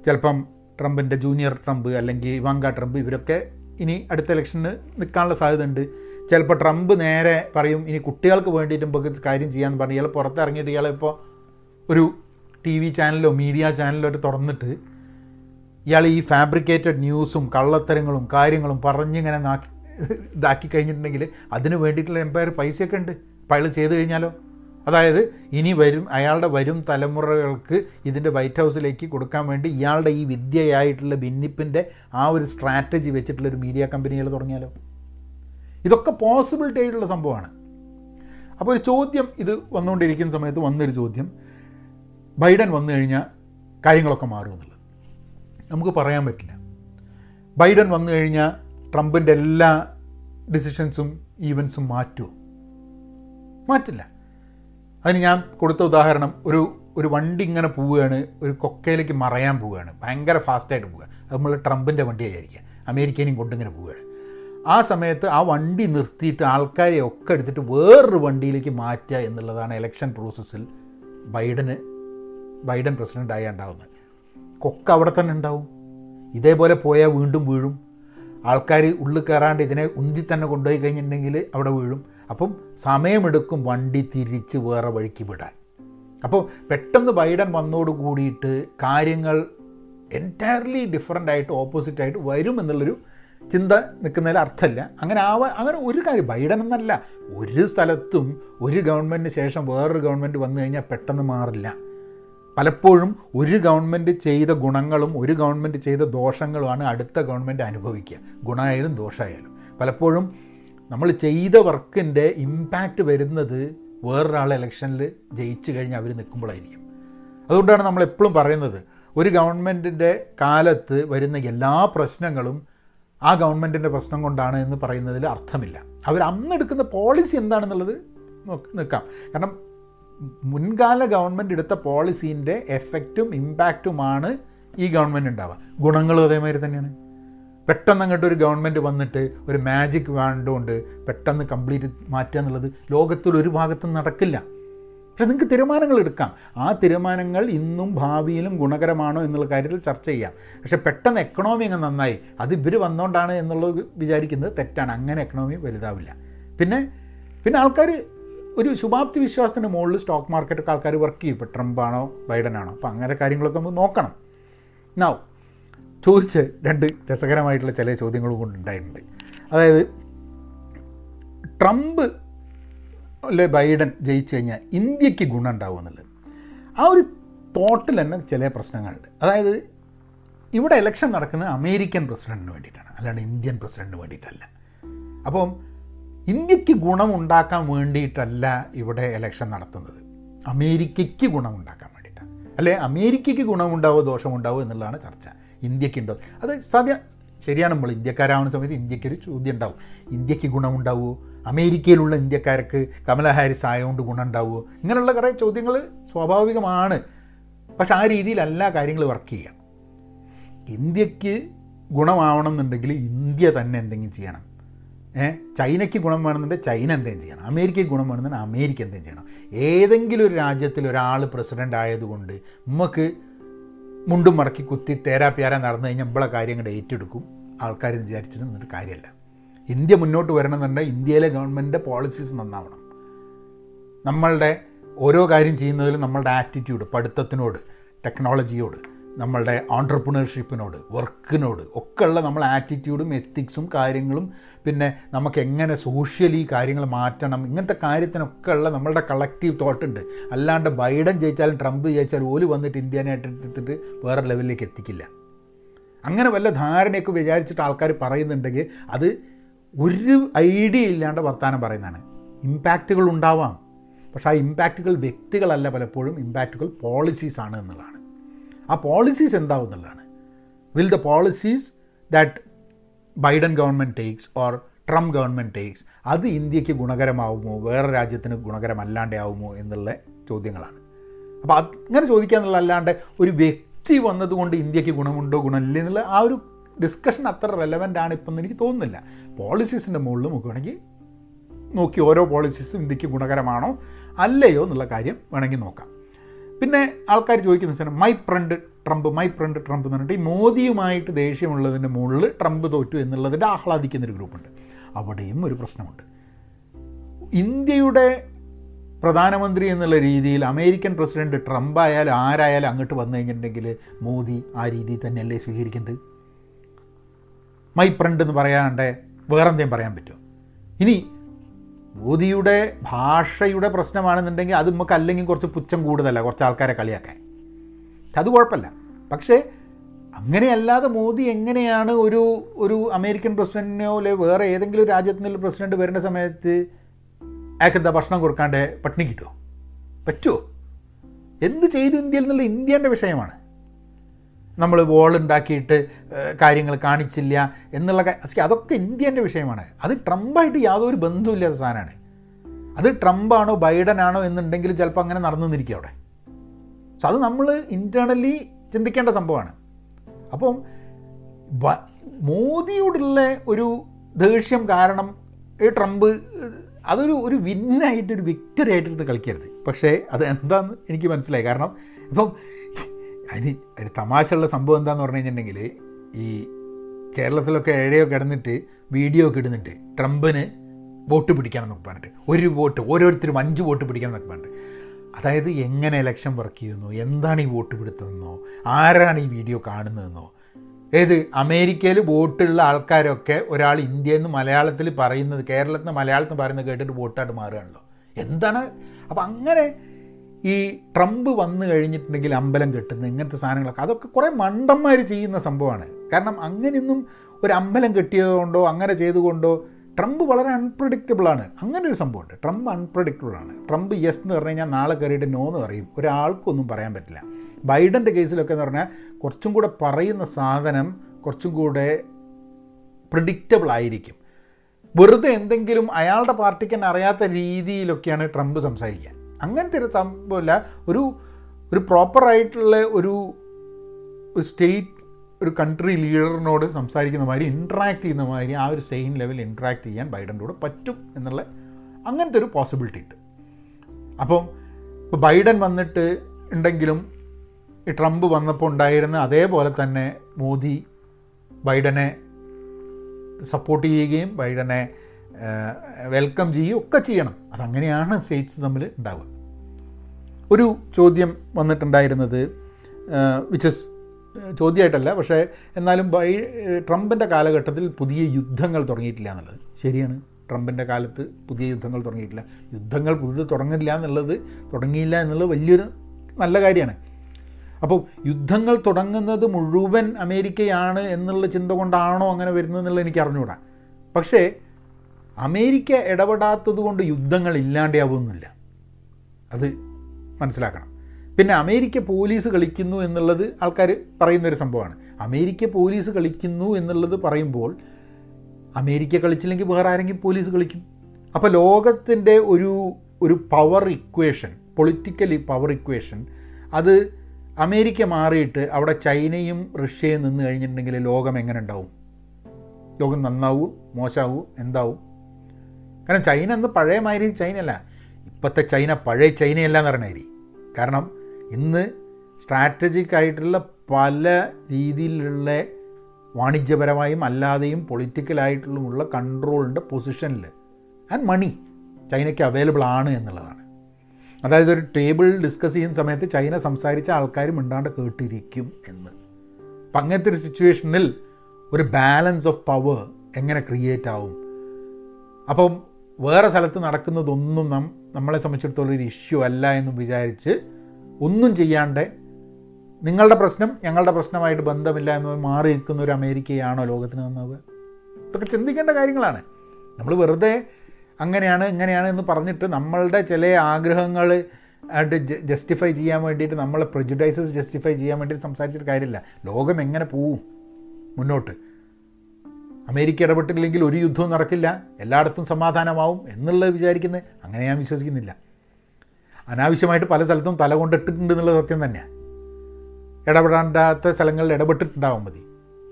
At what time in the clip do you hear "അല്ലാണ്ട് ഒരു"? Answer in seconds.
282.56-283.32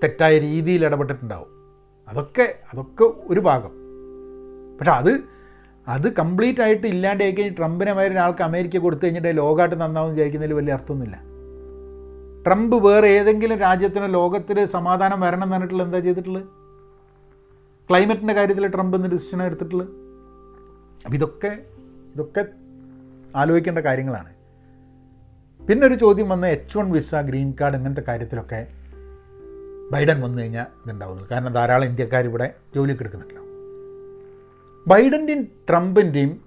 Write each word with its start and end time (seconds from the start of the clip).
തെറ്റായ 0.02 0.38
രീതിയിൽ 0.38 0.84
ഇടപെട്ടിട്ടുണ്ടാവും. 0.84 1.50
അതൊക്കെ 2.08 2.54
അതൊക്കെ 2.72 3.04
ഒരു 3.04 3.40
ഭാഗം. 3.40 3.72
പക്ഷെ 4.78 4.90
അത് 4.90 5.20
അത് 5.88 6.12
കംപ്ലീറ്റ് 6.12 6.60
ആയിട്ട് 6.60 6.86
ഇല്ലാണ്ടായി 6.86 7.30
കഴിഞ്ഞ് 7.30 7.56
ട്രംപിനെ 7.56 7.92
മാതിരി 7.92 8.12
ഒരാൾക്ക് 8.12 8.42
അമേരിക്ക 8.42 8.76
കൊടുത്തു 8.76 9.04
കഴിഞ്ഞിട്ട് 9.04 9.36
ലോകമായിട്ട് 9.36 9.80
നന്നാവും 9.80 10.10
വിചാരിക്കുന്നതിൽ 10.10 10.54
വലിയ 10.54 10.72
അർത്ഥമൊന്നുമില്ല. 10.72 11.22
ട്രംപ് 12.46 12.76
വേറെ 12.76 13.08
ഏതെങ്കിലും 13.08 13.58
രാജ്യത്തിന് 13.58 14.14
ലോകത്തിൽ 14.14 14.66
സമാധാനം 14.66 15.20
വരണം 15.20 15.42
എന്ന് 15.42 15.54
പറഞ്ഞിട്ടുള്ള 15.54 15.82
എന്താ 15.82 15.98
ചെയ്തിട്ടുള്ളത്? 15.98 16.61
ക്ലൈമറ്റിന്റെ 17.92 18.34
കാര്യത്തിൽ 18.34 18.66
ട്രംപ് 18.66 18.96
എന്ന് 18.96 19.08
ഡിസിഷൻ 19.08 19.42
എടുത്തിട്ടുള്ളത്? 19.42 19.88
അപ്പം 21.04 21.14
ഇതൊക്കെ 21.14 21.58
ഇതൊക്കെ 22.14 22.46
ആലോചിക്കേണ്ട 23.36 23.78
കാര്യങ്ങളാണ്. 23.78 24.32
പിന്നെ 25.68 25.86
ഒരു 25.86 25.94
ചോദ്യം 25.94 26.28
വന്ന 26.28 26.46
H 26.46 26.78
one 26.78 26.92
visa 26.92 27.14
green 27.14 27.54
card 27.60 27.76
ഇങ്ങനത്തെ 27.76 28.02
കാര്യത്തിലൊക്കെ 28.08 28.66
ബൈഡൻ 29.92 30.20
വന്നു 30.20 30.42
കഴിഞ്ഞാൽ 30.42 30.66
ഇതുണ്ടാവുന്നത്. 30.84 31.28
കാരണം 31.28 31.52
ധാരാളം 31.52 31.84
ഇന്ത്യക്കാർ 31.84 32.24
ഇവിടെ 32.24 32.54
ജോലിക്ക് 32.74 33.02
എടുക്കുന്നുണ്ടല്ലോ. 33.02 33.42
ബൈഡന്റെയും 34.88 35.48
ട്രംപിന്റെയും 35.68 36.40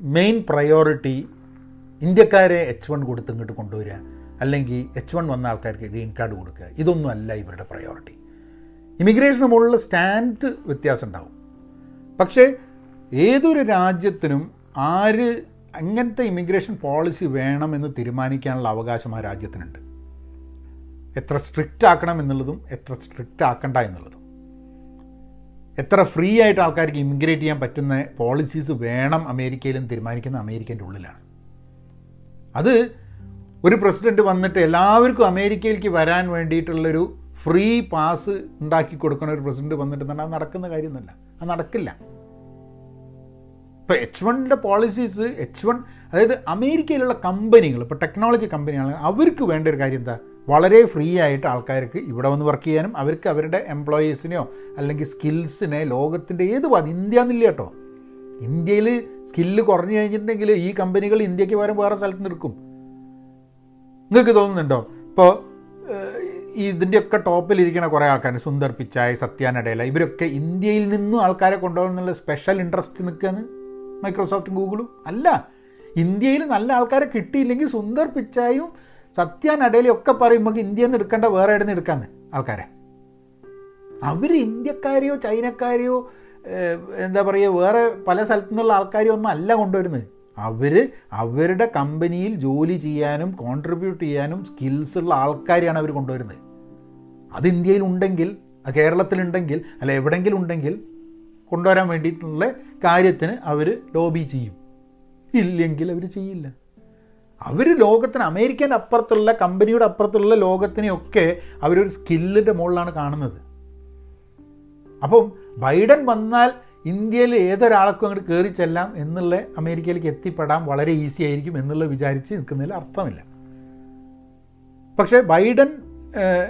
മെയിൻ 0.00 0.44
പ്രയോറിറ്റി 0.48 1.28
ഇന്ത്യക്കാരെ 2.02 2.54
എച്ച് 2.54 2.92
വൺ 2.92 3.04
കൊടുത്ത് 3.04 3.30
ഇങ്ങോട്ട് 3.30 3.52
കൊണ്ടുവരിക. 3.52 3.92
അല്ലെങ്കിൽ 4.40 4.98
എച്ച് 4.98 5.16
വൺ 5.16 5.26
വന്ന 5.26 5.46
ആൾക്കാർക്ക് 5.46 5.84
ഗ്രീൻ 5.84 6.14
കാർഡ് 6.18 6.32
കൊടുക്കുക. 6.32 6.64
ഇതൊന്നും 6.64 7.10
അല്ല 7.10 7.32
ഇവരുടെ 7.34 7.62
പ്രയോറിറ്റി 7.70 8.19
ഇമിഗ്രേഷന് 9.00 9.42
മുകളിൽ 9.42 9.76
സ്റ്റാൻഡ് 9.76 10.46
വ്യത്യാസം 10.66 11.06
ഉണ്ടാവും 11.06 11.32
പക്ഷേ 12.20 12.54
ഏതൊരു 13.12 13.62
രാജ്യത്തിനും 13.62 14.50
ആര് 14.76 15.42
അങ്ങനത്തെ 15.76 16.22
ഇമിഗ്രേഷൻ 16.22 16.74
പോളിസി 16.74 17.24
വേണമെന്ന് 17.24 17.88
തീരുമാനിക്കാനുള്ള 17.98 18.68
അവകാശം 18.68 19.16
ആ 19.16 19.20
രാജ്യത്തിനുണ്ട്. 19.20 19.78
എത്ര 21.20 21.36
സ്ട്രിക്റ്റ് 21.36 21.86
ആക്കണം 21.86 22.20
എന്നുള്ളതും 22.20 22.64
എത്ര 22.70 22.94
സ്ട്രിക്റ്റ് 22.94 23.44
ആക്കണ്ട 23.44 23.76
എന്നുള്ളതും. 23.76 24.20
എത്ര 25.78 26.02
ഫ്രീ 26.02 26.42
ആയിട്ട് 26.42 26.60
ആൾക്കാർക്ക് 26.60 26.96
ഇമിഗ്രേറ്റ് 26.96 27.42
ചെയ്യാൻ 27.42 27.60
പറ്റുന്ന 27.60 28.04
പോളിസീസ് 28.18 28.70
വേണം 28.70 29.28
അമേരിക്കയിലും 29.28 29.86
തീരുമാനിക്കുന്ന 29.86 30.38
അമേരിക്കന്റെ 30.38 30.84
ഉള്ളിലാണ്. 30.84 31.20
അത് 32.56 32.90
ഒരു 33.64 33.74
പ്രസിഡന്റ് 33.74 34.22
വന്നിട്ട് 34.22 34.58
എല്ലാവർക്കും 34.58 35.26
അമേരിക്കയിലേക്ക് 35.26 35.88
വരാൻ 35.88 36.30
വേണ്ടിയിട്ടുള്ളൊരു 36.30 37.19
ഫ്രീ 37.44 37.80
പാസ് 37.92 38.30
ഉണ്ടാക്കി 38.60 38.96
കൊടുക്കണ 38.96 39.30
ഒരു 39.30 39.40
പ്രസിഡന്റ് 39.40 39.74
വന്നിട്ട് 39.74 40.04
തന്നെ 40.10 40.24
അത് 40.24 40.32
നടക്കുന്ന 40.32 40.68
കാര്യമൊന്നുമല്ല. 40.68 41.16
അത് 41.40 41.50
നടക്കില്ല. 41.50 41.90
ഇപ്പോൾ 43.80 43.94
എച്ച് 43.94 44.24
വണ്ണിന്റെ 44.24 44.56
പോളിസീസ് 44.56 45.20
എച്ച് 45.20 45.66
വൺ 45.66 45.78
അതായത് 46.12 46.38
അമേരിക്കയിലുള്ള 46.48 47.20
കമ്പനികൾ 47.24 47.82
ഇപ്പോൾ 47.82 47.94
ടെക്നോളജി 47.94 48.46
കമ്പനികളാണ് 48.46 48.96
അവർക്ക് 48.96 49.44
വേണ്ട 49.44 49.68
ഒരു 49.68 49.78
കാര്യം 49.78 49.98
എന്താ? 49.98 50.18
വളരെ 50.48 50.84
ഫ്രീ 50.86 51.20
ആയിട്ട് 51.20 51.46
ആൾക്കാർക്ക് 51.46 51.98
ഇവിടെ 51.98 52.28
വന്ന് 52.28 52.44
വർക്ക് 52.44 52.64
ചെയ്യാനും 52.64 52.96
അവർക്ക് 52.96 53.28
അവരുടെ 53.28 53.64
എംപ്ലോയീസിനെയോ 53.68 54.48
അല്ലെങ്കിൽ 54.78 55.04
സ്കിൽസിനെ 55.04 55.84
ലോകത്തിന്റെ 55.84 56.44
ഏത് 56.44 56.66
ഭാഗം 56.66 56.88
ഇന്ത്യ 56.88 57.20
എന്നില്ല 57.20 57.44
കേട്ടോ. 57.44 57.72
ഇന്ത്യയിൽ 58.40 58.88
സ്കില്ല് 59.24 59.62
കുറഞ്ഞു 59.62 59.96
കഴിഞ്ഞിട്ടുണ്ടെങ്കിൽ 59.98 60.52
ഈ 60.52 60.74
കമ്പനികൾ 60.74 61.22
ഇന്ത്യയ്ക്ക് 61.22 61.56
പകരം 61.56 61.76
വേറെ 61.76 61.94
സ്ഥലത്ത് 61.94 62.24
നിൽക്കും. 62.24 62.52
നിങ്ങൾക്ക് 64.10 64.34
തോന്നുന്നുണ്ടോ? 64.36 64.86
ഇപ്പോൾ 65.08 65.30
ഇതിന്റെയൊക്കെ 66.54 67.16
ടോപ്പിലിരിക്കുന്ന 67.16 67.86
കുറേ 67.86 68.06
ആൾക്കാർ 68.06 68.36
സുന്ദർ 68.36 68.70
പിച്ചായ് 68.70 69.16
സത്യാനടേല 69.16 69.82
ഇവരൊക്കെ 69.82 70.24
ഇന്ത്യയിൽ 70.24 70.88
നിന്നും 70.88 71.22
ആൾക്കാരെ 71.22 71.56
കൊണ്ടുപോകുന്നുള്ള 71.56 72.12
സ്പെഷ്യൽ 72.12 72.60
ഇൻട്രസ്റ്റ് 72.60 73.06
നിൽക്കുകയാണ് 73.06 73.44
മൈക്രോസോഫ്റ്റും 74.04 74.54
ഗൂഗിളും. 74.54 74.88
അല്ല 75.06 75.48
ഇന്ത്യയിൽ 75.96 76.44
നല്ല 76.44 76.72
ആൾക്കാരെ 76.72 77.10
കിട്ടിയില്ലെങ്കിൽ 77.14 77.68
സുന്ദർ 77.68 78.06
പിച്ചായും 78.06 78.68
സത്യാനടേലയും 79.16 79.94
ഒക്കെ 79.94 80.12
പറയുമ്പോൾ 80.12 80.58
ഇന്ത്യയിൽ 80.58 80.86
നിന്ന് 80.86 80.98
എടുക്കേണ്ട 80.98 81.24
വേറെ 81.24 81.54
ഇടന്ന് 81.54 81.72
എടുക്കാന്ന് 81.72 82.06
ആൾക്കാരെ. 82.34 82.64
അവർ 84.02 84.32
ഇന്ത്യക്കാരെയോ 84.32 85.16
ചൈനക്കാരെയോ 85.16 86.10
എന്താ 86.96 87.22
പറയുക 87.22 87.56
വേറെ 87.56 87.88
പല 88.08 88.24
സ്ഥലത്തു 88.24 88.48
നിന്നുള്ള 88.48 88.72
ആൾക്കാരെയോ 88.72 89.12
ഒന്നും 89.12 89.28
അല്ല 89.28 89.54
കൊണ്ടുവരുന്നത്. 89.54 90.19
അവർ 90.40 90.88
അവരുടെ 91.12 91.72
കമ്പനിയിൽ 91.76 92.34
ജോലി 92.34 92.72
ചെയ്യാനും 92.72 93.32
കോൺട്രിബ്യൂട്ട് 93.32 94.04
ചെയ്യാനും 94.04 94.44
സ്കിൽസ് 94.44 94.98
ഉള്ള 94.98 95.14
ആൾക്കാരെയാണ് 95.14 95.78
അവർ 95.78 95.90
കൊണ്ടുവരുന്നത്. 95.90 96.36
അത് 97.32 97.48
ഇന്ത്യയിലുണ്ടെങ്കിൽ 97.48 98.36
കേരളത്തിലുണ്ടെങ്കിൽ 98.76 99.64
അല്ല 99.80 99.92
എവിടെയെങ്കിലും 99.92 100.38
ഉണ്ടെങ്കിൽ 100.38 100.82
കൊണ്ടുവരാൻ 101.50 101.88
വേണ്ടിയിട്ടുള്ള 101.88 102.50
കാര്യത്തിന് 102.84 103.32
അവർ 103.44 103.78
ലോബി 103.94 104.18
ചെയ്യും. 104.18 104.54
ഇല്ലെങ്കിൽ 105.34 105.92
അവർ 105.92 106.10
ചെയ്യില്ല. 106.10 106.52
അവർ 107.42 107.78
ലോകത്തിന് 107.78 108.22
അമേരിക്കന്റെ 108.22 108.74
അപ്പുറത്തുള്ള 108.74 109.32
കമ്പനിയുടെ 109.32 109.84
അപ്പുറത്തുള്ള 109.84 110.34
ലോകത്തിനെയൊക്കെ 110.34 111.36
അവരൊരു 111.62 111.88
സ്കില്ലിന്റെ 111.88 112.52
മുകളിലാണ് 112.52 112.92
കാണുന്നത്. 112.92 113.50
അപ്പം 115.02 115.32
ബൈഡൻ 115.58 116.06
വന്നാൽ 116.06 116.52
ഇന്ത്യയിൽ 116.84 117.34
ഏതൊരാൾക്കും 117.34 118.06
അങ്ങോട്ട് 118.06 118.32
കയറി 118.32 118.48
ചെല്ലാം 118.48 118.92
എന്നുള്ള 118.96 119.42
അമേരിക്കയിലേക്ക് 119.58 120.06
എത്തിപ്പെടാൻ 120.06 120.66
വളരെ 120.66 120.92
ഈസി 120.92 121.22
ആയിരിക്കും 121.22 121.58
എന്നുള്ള 121.58 121.84
വിചാരിച്ച് 121.84 122.34
നിൽക്കുന്നതിൽ 122.34 122.74
അർത്ഥമില്ല. 122.74 123.24
പക്ഷേ 124.98 125.20
ബൈഡൻ 125.20 125.68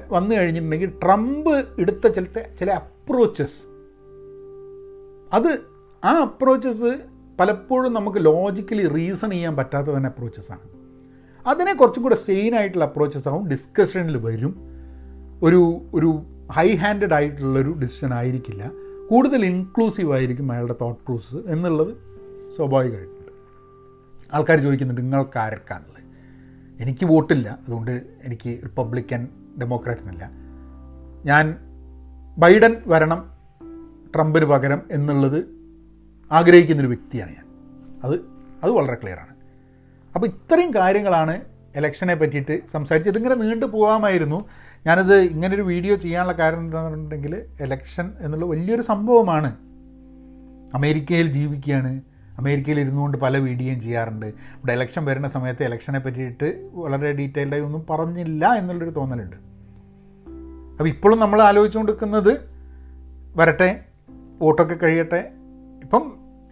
വന്നു 0.09 0.35
കഴിഞ്ഞിട്ടുണ്ടെങ്കിൽ 0.35 0.93
ട്രംപ് 1.03 1.65
എടുത്ത 1.79 2.09
ചില 2.09 2.25
ചില 2.61 2.71
അപ്രോച്ചസ് 2.71 3.63
അത് 5.33 5.61
ആ 6.05 6.21
അപ്രോച്ചസ് 6.21 6.99
പലപ്പോഴും 7.41 7.93
നമുക്ക് 7.95 8.19
ലോജിക്കലി 8.25 8.89
റീസൺ 8.89 9.31
ചെയ്യാൻ 9.31 9.57
പറ്റാത്ത 9.57 9.87
തന്നെ 9.87 10.07
അപ്രോച്ചസാണ് 10.07 10.67
അതിനെ 11.47 11.73
കുറച്ചും 11.75 12.03
കൂടെ 12.03 12.15
സെയിൻ 12.15 12.55
ആയിട്ടുള്ള 12.55 12.85
അപ്രോച്ചസ് 12.85 13.29
ആവും 13.29 13.49
ഡിസ്കഷനിൽ 13.49 14.17
വരും. 14.17 14.55
ഒരു 15.43 15.81
ഒരു 15.95 16.23
ഹൈ 16.53 16.77
ഹാൻഡഡ് 16.77 17.15
ആയിട്ടുള്ളൊരു 17.15 17.71
ഡിസിഷൻ 17.71 18.15
ആയിരിക്കില്ല. 18.15 18.71
കൂടുതൽ 19.11 19.45
ഇൻക്ലൂസീവ് 19.45 20.13
ആയിരിക്കും 20.13 20.53
അയാളുടെ 20.53 20.75
തോട്ട് 20.81 21.05
പ്രോസസ്സ് 21.07 21.37
എന്നുള്ളത് 21.47 21.97
സ്വാഭാവികമായിട്ടുണ്ട് 22.57 23.33
ആൾക്കാർ 24.35 24.59
ചോദിക്കുന്നുണ്ട് 24.59 25.03
നിങ്ങൾക്ക് 25.03 25.39
ആരൊക്കെയാണുള്ളത് 25.39 26.03
എനിക്ക് 26.83 27.07
വോട്ടില്ല 27.07 27.49
അതുകൊണ്ട് 27.49 27.91
എനിക്ക് 28.23 28.63
റിപ്പബ്ലിക്കൻ 28.63 29.29
ഡെമോക്രാറ്റ് 29.61 30.03
എന്നില്ല. 30.03 30.31
ഞാൻ 31.25 31.57
ബൈഡൻ 32.39 32.77
വരണം 32.87 33.31
ട്രംപിന് 34.15 34.45
പകരം 34.45 34.83
എന്നുള്ളത് 34.91 35.45
ആഗ്രഹിക്കുന്നൊരു 36.33 36.89
വ്യക്തിയാണ് 36.89 37.31
ഞാൻ. 37.31 37.47
അത് 38.05 38.15
അത് 38.63 38.71
വളരെ 38.71 38.95
ക്ലിയറാണ് 38.95 39.35
അപ്പോൾ 40.15 40.27
ഇത്രയും 40.27 40.75
കാര്യങ്ങളാണ് 40.75 41.41
ഇലക്ഷനെ 41.77 42.15
പറ്റിയിട്ട് 42.15 42.61
സംസാരിച്ചത്. 42.73 43.13
ഇതിങ്ങനെ 43.13 43.35
നീണ്ടു 43.35 43.67
പോകാമായിരുന്നു 43.67 44.45
ഞാനത് 44.87 45.17
ഇങ്ങനൊരു 45.21 45.63
വീഡിയോ 45.63 45.95
ചെയ്യാനുള്ള 45.95 46.33
കാരണം 46.33 46.71
പറഞ്ഞിട്ടുണ്ടെങ്കിൽ 46.71 47.35
എലക്ഷൻ 47.61 48.13
എന്നുള്ള 48.21 48.47
വലിയൊരു 48.47 48.83
സംഭവമാണ്. 48.83 49.51
അമേരിക്കയിൽ 50.75 51.33
ജീവിക്കുകയാണ്. 51.33 51.93
അമേരിക്കയിൽ 52.39 52.81
ഇരുന്നുകൊണ്ട് 52.81 53.19
പല 53.19 53.39
വീഡിയോയും 53.39 53.81
ചെയ്യാറുണ്ട്. 53.81 54.27
ഇവിടെ 54.27 54.73
ഇലക്ഷൻ 54.73 55.05
വരുന്ന 55.05 55.29
സമയത്ത് 55.29 55.63
ഇലക്ഷനെ 55.65 55.99
പറ്റിയിട്ട് 55.99 56.49
വളരെ 56.73 57.13
ഡീറ്റെയിൽഡായി 57.13 57.63
ഒന്നും 57.63 57.87
പറഞ്ഞില്ല 57.91 58.53
എന്നുള്ളൊരു 58.55 58.91
തോന്നലുണ്ട്. 58.91 59.37
അപ്പോൾ 60.77 60.89
ഇപ്പോഴും 60.89 61.19
നമ്മൾ 61.19 61.43
ആലോചിച്ചുകൊണ്ടിരിക്കുന്നത് 61.43 62.33
വരട്ടെ 63.37 63.85
വോട്ടൊക്കെ 64.43 64.75
കഴിയട്ടെ. 64.75 65.21
ഇപ്പം 65.83 66.05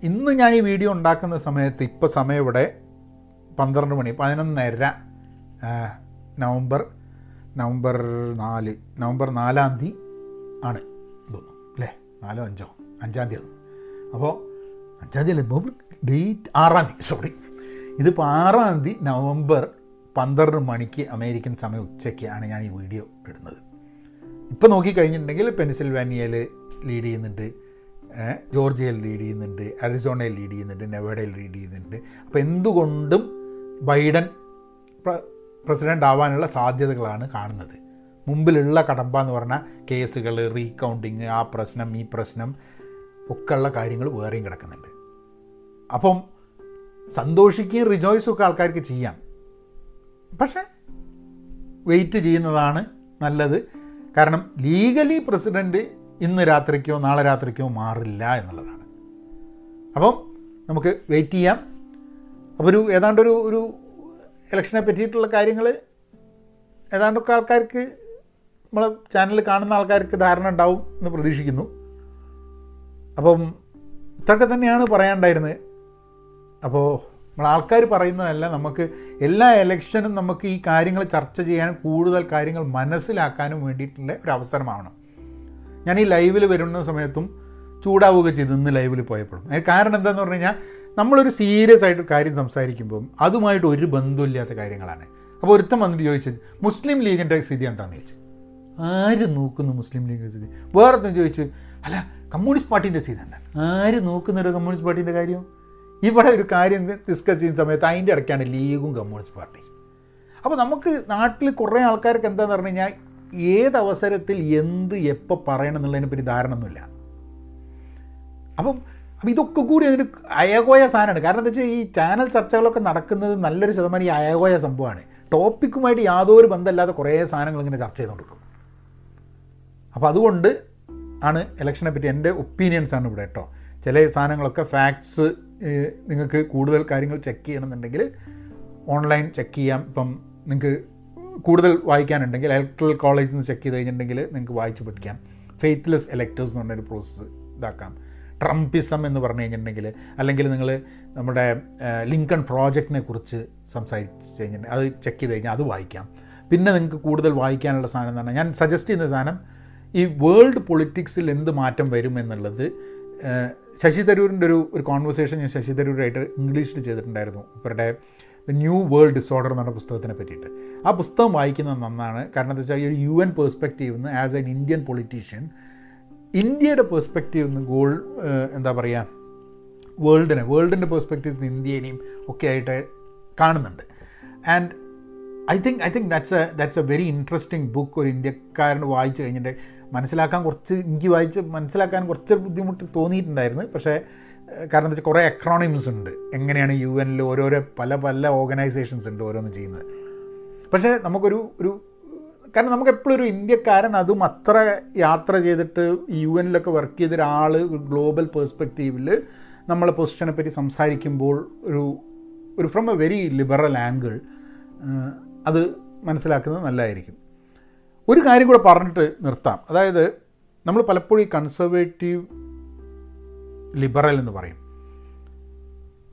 ഇന്ന് 0.02 0.32
ഞാൻ 0.32 0.54
ഈ 0.54 0.60
വീഡിയോ 0.60 0.92
ഉണ്ടാക്കുന്ന 0.92 1.36
സമയത്ത് 1.36 1.82
ഇപ്പോൾ 1.82 2.08
സമയം 2.08 2.42
ഇവിടെ 2.42 2.64
പന്ത്രണ്ട് 3.58 3.94
മണി 3.94 4.10
പതിനൊന്നര 4.10 4.84
നവംബർ 6.38 6.84
നവംബർ 7.60 7.96
നാല് 8.42 8.74
നവംബർ 8.98 9.28
നാലാം 9.40 9.72
തീയതി 9.80 9.90
ആണ് 10.68 10.80
തോന്നുന്നു 11.32 11.54
അല്ലേ? 11.74 11.90
നാലോ 12.22 12.42
അഞ്ചോ? 12.48 12.68
അഞ്ചാം 13.02 13.28
തീയതി 13.28 13.50
അപ്പോൾ 14.14 14.32
അഞ്ചാം 15.02 15.24
തീയതി 15.26 15.32
അല്ലേ? 15.34 15.44
ഇപ്പോൾ 15.46 15.60
ഡേറ്റ് 16.10 16.50
ആറാം 16.56 16.86
തീയതി 16.90 17.06
സോറി 17.08 17.30
ഇതിപ്പോൾ 18.00 18.26
ആറാം 18.42 18.76
തീയതി 18.84 19.04
നവംബർ 19.04 19.62
പന്ത്രണ്ട് 20.16 20.56
മണിക്ക് 20.70 21.02
അമേരിക്കൻ 21.16 21.56
സമയം 21.62 21.82
ഉച്ചയ്ക്കാണ് 21.82 22.44
ഞാൻ 22.46 22.60
ഈ 22.62 22.68
വീഡിയോ 22.68 23.04
ഇടുന്നത്. 23.28 23.58
ഇപ്പോൾ 24.52 24.68
നോക്കിക്കഴിഞ്ഞിട്ടുണ്ടെങ്കിൽ 24.68 25.48
പെൻസിൽവാനിയയിൽ 25.50 26.34
ലീഡ് 26.88 27.04
ചെയ്യുന്നുണ്ട് 27.04 27.46
ജോർജിയയിൽ 28.54 28.96
ലീഡ് 29.02 29.20
ചെയ്യുന്നുണ്ട് 29.20 29.64
അരിസോണയിൽ 29.82 30.34
ലീഡ് 30.38 30.50
ചെയ്യുന്നുണ്ട് 30.50 30.84
നെവഡയിൽ 30.92 31.32
ലീഡ് 31.38 31.54
ചെയ്യുന്നുണ്ട്. 31.54 31.96
അപ്പോൾ 32.26 32.38
എന്തുകൊണ്ടും 32.38 33.22
ബൈഡൻ 33.82 34.26
പ്രസിഡന്റ് 35.68 36.06
ആവാനുള്ള 36.06 36.46
സാധ്യതകളാണ് 36.46 37.30
കാണുന്നത്. 37.30 37.88
മുമ്പിലുള്ള 38.28 38.86
കടമ്പ 38.90 39.20
എന്ന് 39.20 39.32
പറഞ്ഞാൽ 39.32 39.60
കേസുകൾ 39.90 40.52
റീകൗണ്ടിങ് 40.52 41.22
ആ 41.22 41.42
പ്രശ്നം 41.42 41.96
ഈ 41.96 42.06
പ്രശ്നം 42.14 42.54
ഒക്കെ 43.30 43.54
ഉള്ള 43.54 43.68
കാര്യങ്ങൾ 43.68 44.12
വേറെയും 44.12 44.44
കിടക്കുന്നുണ്ട്. 44.44 44.88
അപ്പം 45.94 46.22
സന്തോഷിക്കുകയും 47.12 47.88
റിജോയ്സും 47.88 48.32
ഒക്കെ 48.32 48.44
ആൾക്കാർക്ക് 48.44 48.78
ചെയ്യാം. 48.78 49.14
പക്ഷേ 50.40 50.60
വെയിറ്റ് 51.86 52.18
ചെയ്യുന്നതാണ് 52.18 52.84
നല്ലത്. 53.22 53.68
കാരണം 54.16 54.50
ലീഗലി 54.60 55.18
പ്രസിഡന്റ് 55.28 55.78
ഇന്ന് 56.20 56.48
രാത്രിക്കോ 56.48 56.98
നാളെ 56.98 57.22
രാത്രിക്കോ 57.22 57.68
മാറില്ല 57.68 58.34
എന്നുള്ളതാണ്. 58.34 58.82
അപ്പം 59.96 60.36
നമുക്ക് 60.68 61.00
വെയിറ്റ് 61.10 61.30
ചെയ്യാം. 61.30 61.56
അപ്പോൾ 62.56 62.70
ഒരു 62.70 62.92
ഏതാണ്ടൊരു 62.92 63.28
ഒരു 63.28 63.74
ഇലക്ഷനെ 64.52 64.80
പറ്റിയിട്ടുള്ള 64.80 65.26
കാര്യങ്ങൾ 65.26 65.68
ഏതാണ്ടൊക്കെ 66.94 67.32
ആൾക്കാർക്ക് 67.32 67.78
നമ്മളെ 68.64 68.88
ചാനൽ 69.12 69.40
കാണുന്ന 69.46 69.72
ആൾക്കാർക്ക് 69.72 70.16
ധാരണ 70.20 70.48
ഉണ്ടാവും 70.48 70.98
എന്ന് 70.98 71.10
പ്രതീക്ഷിക്കുന്നു. 71.10 71.64
അപ്പം 73.18 73.54
ഇതൊക്കെ 74.18 74.54
തന്നെയാണ് 74.54 74.86
പറയാനുണ്ടായിരുന്നത്. 74.86 75.56
അപ്പോൾ 76.64 76.88
നമ്മൾ 77.28 77.46
ആൾക്കാർ 77.46 77.84
പറയുന്നതല്ല 77.84 78.52
നമുക്ക് 78.52 78.88
എല്ലാ 79.22 79.52
ഇലക്ഷനും 79.52 80.14
നമുക്ക് 80.14 80.46
ഈ 80.46 80.62
കാര്യങ്ങൾ 80.66 81.02
ചർച്ച 81.02 81.40
ചെയ്യാനും 81.40 81.76
കൂടുതൽ 81.84 82.26
കാര്യങ്ങൾ 82.32 82.62
മനസ്സിലാക്കാനും 82.62 83.64
വേണ്ടിയിട്ടുള്ള 83.64 84.12
ഒരു 84.12 84.30
അവസരമാവണം. 84.30 84.92
ഞാൻ 85.86 86.00
ഈ 86.00 86.04
ലൈവിൽ 86.04 86.44
വരുന്ന 86.44 86.82
സമയത്തും 86.82 87.48
ചൂടാവുക 87.84 88.30
ചെയ്തു 88.30 88.52
ഇന്ന് 88.52 88.76
ലൈവിൽ 88.76 89.00
പോയപ്പോഴും. 89.00 89.44
കാരണം 89.68 89.96
എന്താണെന്ന് 89.96 90.22
പറഞ്ഞു 90.22 90.34
കഴിഞ്ഞാൽ 90.34 90.54
നമ്മളൊരു 90.98 91.28
സീരിയസ് 91.28 91.84
ആയിട്ട് 91.84 92.02
കാര്യം 92.10 92.36
സംസാരിക്കുമ്പം 92.36 93.10
അതുമായിട്ട് 93.20 93.66
ഒരു 93.66 93.86
ബന്ധമില്ലാത്ത 93.86 94.52
കാര്യങ്ങളാണ്. 94.52 95.04
അപ്പോൾ 95.42 95.52
ഒരുത്തം 95.56 95.80
വന്നിട്ട് 95.80 96.04
ചോദിച്ചത് 96.04 96.38
മുസ്ലിം 96.62 96.98
ലീഗിന്റെ 97.06 97.36
സ്ഥിതി 97.40 97.64
എന്താണെന്ന് 97.64 97.96
ചോദിച്ചു? 97.96 98.16
ആര് 98.80 99.36
നോക്കുന്നു 99.36 99.72
മുസ്ലിം 99.72 100.02
ലീഗിന്റെ 100.08 100.30
സ്ഥിതി? 100.30 100.48
വേറെ 100.76 101.10
ചോദിച്ചു 101.18 101.42
അല്ല 101.84 101.96
കമ്മ്യൂണിസ്റ്റ് 102.34 102.70
പാർട്ടീന്റെ 102.72 103.00
സ്ഥിതി 103.00 103.20
എന്താണ്? 103.24 103.46
ആര് 103.68 104.06
നോക്കുന്നൊരു 104.06 104.48
കമ്മ്യൂണിസ്റ്റ് 104.48 104.86
പാർട്ടീന്റെ 104.86 105.12
കാര്യം? 105.12 105.42
ഇവിടെ 106.02 106.28
ഒരു 106.28 106.44
കാര്യം 106.52 106.82
ഡിസ്കസ് 107.08 107.38
ചെയ്യുന്ന 107.40 107.62
സമയത്ത് 107.62 107.84
അതിന്റെ 107.84 108.12
ഇടയ്ക്കാണ് 108.12 108.44
ലീഗും 108.52 108.90
കമ്മ്യൂണിസ്റ്റ് 108.96 109.36
പാർട്ടി. 109.36 109.60
അപ്പോൾ 110.44 110.56
നമുക്ക് 110.56 110.90
നാട്ടിൽ 111.10 111.50
കുറേ 111.50 111.80
ആൾക്കാർക്ക് 111.82 112.26
എന്താന്ന് 112.26 112.54
പറഞ്ഞു 112.54 112.66
കഴിഞ്ഞാൽ 112.66 112.92
ഏത് 113.54 113.76
അവസരത്തിൽ 113.76 114.38
എന്ത് 114.60 114.94
എപ്പോൾ 114.96 115.38
പറയണം 115.48 115.76
എന്നുള്ളതിനെപ്പറ്റി 115.76 116.22
ധാരണ 116.22 116.52
ഒന്നുമില്ല 116.54 116.80
അപ്പം 118.58 118.97
അപ്പം 119.18 119.30
ഇതൊക്കെ 119.30 119.60
കൂടി 119.60 119.86
അതിന് 119.86 120.04
അയകോയ 120.30 120.86
സാധനമാണ്. 120.88 121.20
കാരണം 121.20 121.38
എന്താ 121.38 121.48
വെച്ചാൽ 121.48 121.64
ഈ 121.64 121.84
ചാനൽ 121.96 122.28
ചർച്ചകളൊക്കെ 122.28 122.80
നടക്കുന്നത് 122.80 123.34
നല്ലൊരു 123.44 123.72
ശതമാനം 123.72 124.04
ഈ 124.04 124.06
അയകോയ 124.06 124.58
സംഭവമാണ്. 124.58 125.02
ടോപ്പിക്കുമായിട്ട് 125.32 126.02
യാതൊരു 126.02 126.46
ബന്ധമില്ലാത്ത 126.46 126.90
കുറേ 126.90 127.24
സാധനങ്ങൾ 127.24 127.60
ഇങ്ങനെ 127.60 127.78
ചർച്ച 127.78 127.98
ചെയ്ത് 127.98 128.12
കൊടുക്കും 128.12 128.38
അപ്പോൾ 129.94 130.08
അതുകൊണ്ട് 130.08 130.62
ആണ് 131.24 131.40
ഇലക്ഷനെ 131.60 131.90
പറ്റി 131.90 132.06
എന്റെ 132.06 132.30
ഒപ്പീനിയൻസ് 132.30 132.94
ആണ് 132.94 133.06
ഇവിടെ 133.08 133.20
കേട്ടോ. 133.20 133.44
ചില 133.84 134.06
സാധനങ്ങളൊക്കെ 134.08 134.62
ഫാക്ട്സ് 134.62 135.26
നിങ്ങൾക്ക് 136.08 136.46
കൂടുതൽ 136.46 136.84
കാര്യങ്ങൾ 136.90 137.16
ചെക്ക് 137.16 137.46
ചെയ്യണമെന്നുണ്ടെങ്കിൽ 137.46 138.10
ഓൺലൈൻ 138.88 139.30
ചെക്ക് 139.36 139.56
ചെയ്യാം. 139.56 139.80
ഇപ്പം 139.86 140.08
നിങ്ങൾക്ക് 140.46 140.84
കൂടുതൽ 141.40 141.78
വായിക്കാനുണ്ടെങ്കിൽ 141.84 142.52
ഇലക്ട്രൽ 142.52 142.92
കോളേജിൽ 142.94 143.32
നിന്ന് 143.32 143.46
ചെക്ക് 143.46 143.62
ചെയ്ത് 143.62 143.76
കഴിഞ്ഞിട്ടുണ്ടെങ്കിൽ 143.76 144.28
നിങ്ങൾക്ക് 144.32 144.52
വായിച്ച് 144.52 144.82
പഠിക്കാം. 144.82 145.18
ഫെയ്ത്ത്ലെസ് 145.58 146.08
എലക്ടേഴ്സ് 146.12 146.52
എന്ന് 146.52 146.60
പറഞ്ഞൊരു 146.60 146.80
പ്രോസസ്സ് 146.80 147.22
ഇതാക്കാം. 147.58 148.07
ട്രംപിസം 148.42 149.06
എന്ന് 149.06 149.20
പറഞ്ഞു 149.20 149.40
കഴിഞ്ഞിട്ടുണ്ടെങ്കിൽ 149.40 149.92
അല്ലെങ്കിൽ 150.18 150.50
നിങ്ങൾ 150.50 150.82
നമ്മുടെ 151.16 151.62
ലിങ്കൺ 152.04 152.40
പ്രോജക്റ്റിനെ 152.42 153.00
കുറിച്ച് 153.00 153.46
സംസാരിച്ച് 153.72 154.42
കഴിഞ്ഞിട്ടുണ്ടെങ്കിൽ 154.42 154.88
അത് 154.88 155.02
ചെക്ക് 155.04 155.18
ചെയ്ത് 155.18 155.32
കഴിഞ്ഞാൽ 155.32 155.52
അത് 155.52 155.62
വായിക്കാം. 155.62 156.08
പിന്നെ 156.50 156.72
നിങ്ങൾക്ക് 156.72 156.96
കൂടുതൽ 156.96 157.32
വായിക്കാനുള്ള 157.32 157.86
സാധനം 157.86 158.16
പറഞ്ഞാൽ 158.16 158.34
ഞാൻ 158.34 158.52
സജസ്റ്റ് 158.52 158.90
ചെയ്യുന്ന 158.90 159.08
സാധനം 159.08 159.38
ഈ 159.94 160.04
വേൾഡ് 160.04 160.58
പൊളിറ്റിക്സിൽ 160.58 161.30
എന്ത് 161.30 161.50
മാറ്റം 161.50 161.90
വരും 161.90 162.18
എന്നുള്ളത് 162.18 162.72
ശശി 163.82 164.02
തരൂരിന്റെ 164.02 164.46
ഒരു 164.46 164.70
ഒരു 164.74 164.82
കോൺവെർസേഷൻ 164.82 165.38
ഞാൻ 165.38 165.48
ശശി 165.48 165.72
തരൂരായിട്ട് 165.72 166.18
ഇംഗ്ലീഷിൽ 166.18 166.82
ചെയ്തിട്ടുണ്ടായിരുന്നു. 166.82 167.42
ഇവരുടെ 167.56 167.86
ദ 168.48 168.52
ന്യൂ 168.52 168.76
വേൾഡ് 168.82 169.14
ഡിസോർഡർ 169.14 169.50
എന്ന് 169.50 169.62
പറഞ്ഞ 169.62 169.74
പുസ്തകത്തിനെ 169.74 170.14
പറ്റിയിട്ട്. 170.14 170.46
ആ 170.86 170.90
പുസ്തകം 170.90 171.32
വായിക്കുന്നത് 171.32 171.82
നന്നാണ്. 171.82 172.32
കാരണം 172.36 172.50
എന്താ 172.50 172.60
വെച്ചാൽ 172.60 172.76
ഈ 172.76 172.86
ഒരു 172.86 172.94
യു 172.94 173.22
എൻ 173.22 173.30
പേഴ്സ്പെക്റ്റീവ് 173.30 173.96
നിന്ന് 173.96 174.08
ആസ് 174.08 174.36
എൻ 174.36 174.48
ഇന്ത്യൻ 174.48 174.84
പൊളിറ്റീഷ്യൻ 174.84 175.48
ഇന്ത്യയുടെ 176.34 176.82
പേഴ്സ്പെക്റ്റീവ് 176.82 177.48
നിന്ന് 177.48 177.60
ഗോൾ 177.60 178.04
എന്താ 178.52 178.72
പറയുക 178.72 179.06
വേൾഡിനെ 180.00 180.42
വേൾഡിന്റെ 180.42 180.86
പേഴ്സ്പെക്റ്റീവ്സ് 180.86 181.44
ഇന്ത്യേനെയും 181.44 182.00
ഒക്കെ 182.28 182.46
ആയിട്ട് 182.46 182.84
കാണുന്നുണ്ട്. 183.40 183.82
And 184.46 184.70
I 185.50 185.58
think 185.58 185.82
I 185.82 185.88
think 185.88 186.10
that's 186.10 186.34
a 186.34 186.50
that's 186.56 186.78
a 186.78 186.82
very 186.82 187.02
interesting 187.02 187.70
book 187.72 188.00
ഒരു 188.00 188.08
ഇന്ത്യക്കാരൻ 188.08 188.80
വായിച്ചു 188.80 189.22
കഴിഞ്ഞിട്ട് 189.22 189.56
മനസ്സിലാക്കാൻ 189.92 190.42
കുറച്ച് 190.42 190.74
എനിക്ക് 190.74 191.08
വായിച്ച് 191.08 191.40
മനസ്സിലാക്കാൻ 191.40 192.06
കുറച്ച് 192.06 192.34
ബുദ്ധിമുട്ട് 192.34 192.84
തോന്നിയിട്ടുണ്ടായിരുന്നു. 192.96 193.64
പക്ഷേ 193.64 194.00
കാരണം 194.56 194.78
എന്താ 194.78 194.88
വെച്ചാൽ 194.88 195.02
കുറേ 195.02 195.22
എക്രോണിംസ് 195.22 195.88
ഉണ്ട്. 195.88 196.10
എങ്ങനെയാണ് 196.34 196.72
യു 196.72 197.00
എനിൽ 197.00 197.22
ഓരോരോ 197.22 197.64
പല 197.78 197.96
പല 197.96 198.26
ഓർഗനൈസേഷൻസ് 198.26 199.08
ഉണ്ട് 199.08 199.24
ഓരോന്നും 199.24 199.52
ചെയ്യുന്നത്. 199.52 199.84
പക്ഷേ 200.72 200.98
നമുക്കൊരു 201.02 201.48
ഒരു 201.60 201.84
കാരണം 202.56 202.70
നമുക്ക് 202.70 202.90
എപ്പോഴും 202.90 203.16
ഒരു 203.16 203.22
ഇന്ത്യക്കാരൻ 203.22 203.96
അതും 203.96 204.24
അത്ര 204.24 204.76
യാത്ര 204.96 205.38
ചെയ്തിട്ട് 205.38 205.98
യു 206.10 206.40
എനിലൊക്കെ 206.40 206.70
വർക്ക് 206.70 207.00
ചെയ്ത 207.00 207.10
ഒരാൾ 207.10 207.58
ഗ്ലോബൽ 207.66 208.24
പേഴ്സ്പെക്റ്റീവിൽ 208.24 209.22
നമ്മളെ 209.68 209.92
പൊസിഷനെ 209.92 210.32
പറ്റി 210.32 210.48
സംസാരിക്കുമ്പോൾ 210.48 211.50
ഒരു 211.64 211.98
ഒരു 212.58 212.66
from 212.66 212.90
a 212.90 212.94
very 212.94 213.28
liberal 213.28 213.78
angle 213.78 214.20
അത് 215.46 215.74
മനസ്സിലാക്കുന്നത് 216.04 216.64
നല്ലതായിരിക്കും. 216.64 217.14
ഒരു 218.08 218.20
കാര്യം 218.26 218.46
കൂടെ 218.46 218.58
പറഞ്ഞിട്ട് 218.58 219.14
നിർത്താം. 219.22 219.58
അതായത് 219.70 220.08
നമ്മൾ 220.66 220.82
പലപ്പോഴും 220.82 221.22
ഈ 221.22 221.28
കൺസർവേറ്റീവ് 221.34 222.26
ലിബറൽ 223.76 224.18
എന്ന് 224.18 224.32
പറയും. 224.32 224.67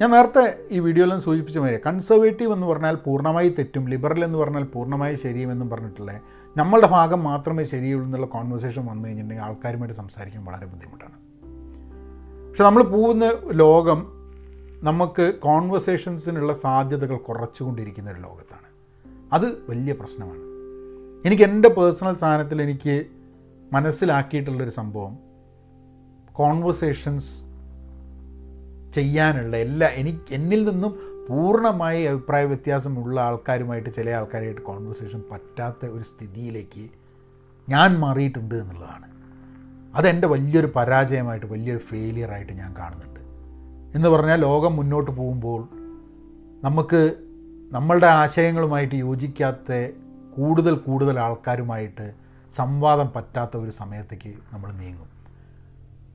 ഞാൻ 0.02 0.12
നേരത്തെ 0.12 0.64
ഈ 0.72 0.80
വീഡിയോയിലും 0.80 1.22
സൂചിപ്പിച്ച 1.22 1.58
മാതിരി 1.58 1.82
കൺസർവേറ്റീവ് 1.88 2.54
എന്ന് 2.54 2.68
പറഞ്ഞാൽ 2.68 2.96
പൂർണമായി 2.96 3.50
തെറ്റും 3.50 3.90
ലിബറൽ 3.90 4.24
എന്ന് 4.24 4.38
പറഞ്ഞാൽ 4.38 4.64
പൂർണമായി 4.64 5.16
ശരിയുമെന്നും 5.16 5.70
പറഞ്ഞിട്ടുള്ള 5.70 6.20
നമ്മളുടെ 6.58 6.88
ഭാഗം 6.88 7.24
മാത്രമേ 7.24 7.64
ശരിയുള്ളൂ 7.64 8.06
എന്നുള്ള 8.06 8.26
കോൺവെർസേഷൻ 8.26 8.86
വന്നു 8.86 9.08
കഴിഞ്ഞിട്ടുണ്ടെങ്കിൽ 9.08 9.44
ആൾക്കാരുമായിട്ട് 9.44 9.96
സംസാരിക്കാൻ 9.96 10.46
വളരെ 10.46 10.66
ബുദ്ധിമുട്ടാണ്. 10.66 11.14
പക്ഷെ 12.50 12.64
നമ്മൾ 12.64 12.84
പോകുന്ന 12.84 13.38
ലോകം 13.52 14.08
നമുക്ക് 14.84 15.34
കോൺവെർസേഷൻസിനുള്ള 15.40 16.54
സാധ്യതകൾ 16.54 17.18
കുറച്ചുകൊണ്ടിരിക്കുന്ന 17.18 18.12
ഒരു 18.12 18.22
ലോകത്താണ്. 18.22 18.70
അത് 19.34 19.46
വലിയ 19.70 19.94
പ്രശ്നമാണ്. 19.94 20.40
എനിക്ക് 21.28 21.44
എന്റെ 21.44 21.70
പേഴ്സണൽ 21.70 22.16
സാധനത്തിൽ 22.16 22.62
എനിക്ക് 22.62 23.06
മനസ്സിലാക്കിയിട്ടുള്ളൊരു 23.74 24.70
സംഭവം 24.70 25.18
കോൺവെർസേഷൻസ് 26.32 27.45
ചെയ്യാനുള്ള 28.96 29.58
എല്ലാ 29.58 29.88
എനിക്ക് 29.88 30.34
എന്നിൽ 30.34 30.70
നിന്നും 30.70 31.16
പൂർണമായി 31.30 32.04
അഭിപ്രായ 32.04 32.46
വ്യത്യാസമുള്ള 32.46 33.22
ആൾക്കാരുമായിട്ട് 33.22 33.90
ചില 33.96 34.10
ആൾക്കാരുമായിട്ട് 34.10 34.62
കോൺവെർസേഷൻ 34.62 35.24
പറ്റാത്ത 35.32 35.86
ഒരു 35.86 36.04
സ്ഥിതിയിലേക്ക് 36.04 36.90
ഞാൻ 37.70 38.00
മാറിയിട്ടുണ്ട് 38.00 38.56
എന്നുള്ളതാണ്. 38.56 39.06
അതെന്റെ 39.96 40.28
വലിയൊരു 40.28 40.72
പരാജയമായിട്ട് 40.76 41.46
വലിയൊരു 41.46 41.80
ഫെയിലിയറായിട്ട് 41.80 42.54
ഞാൻ 42.54 42.76
കാണുന്നുണ്ട്. 42.78 43.20
എന്ന് 43.98 44.10
പറഞ്ഞാൽ 44.10 44.42
ലോകം 44.42 44.76
മുന്നോട്ട് 44.76 45.12
പോകുമ്പോൾ 45.12 45.68
നമുക്ക് 46.64 47.16
നമ്മളുടെ 47.72 48.08
ആശയങ്ങളുമായിട്ട് 48.08 48.96
യോജിക്കാത്ത 48.96 49.92
കൂടുതൽ 50.38 50.76
കൂടുതൽ 50.76 51.20
ആൾക്കാരുമായിട്ട് 51.20 52.14
സംവാദം 52.56 53.10
പറ്റാത്ത 53.16 53.58
ഒരു 53.58 53.72
സമയത്തേക്ക് 53.72 54.34
നമ്മൾ 54.54 54.72
നീങ്ങും. 54.72 55.10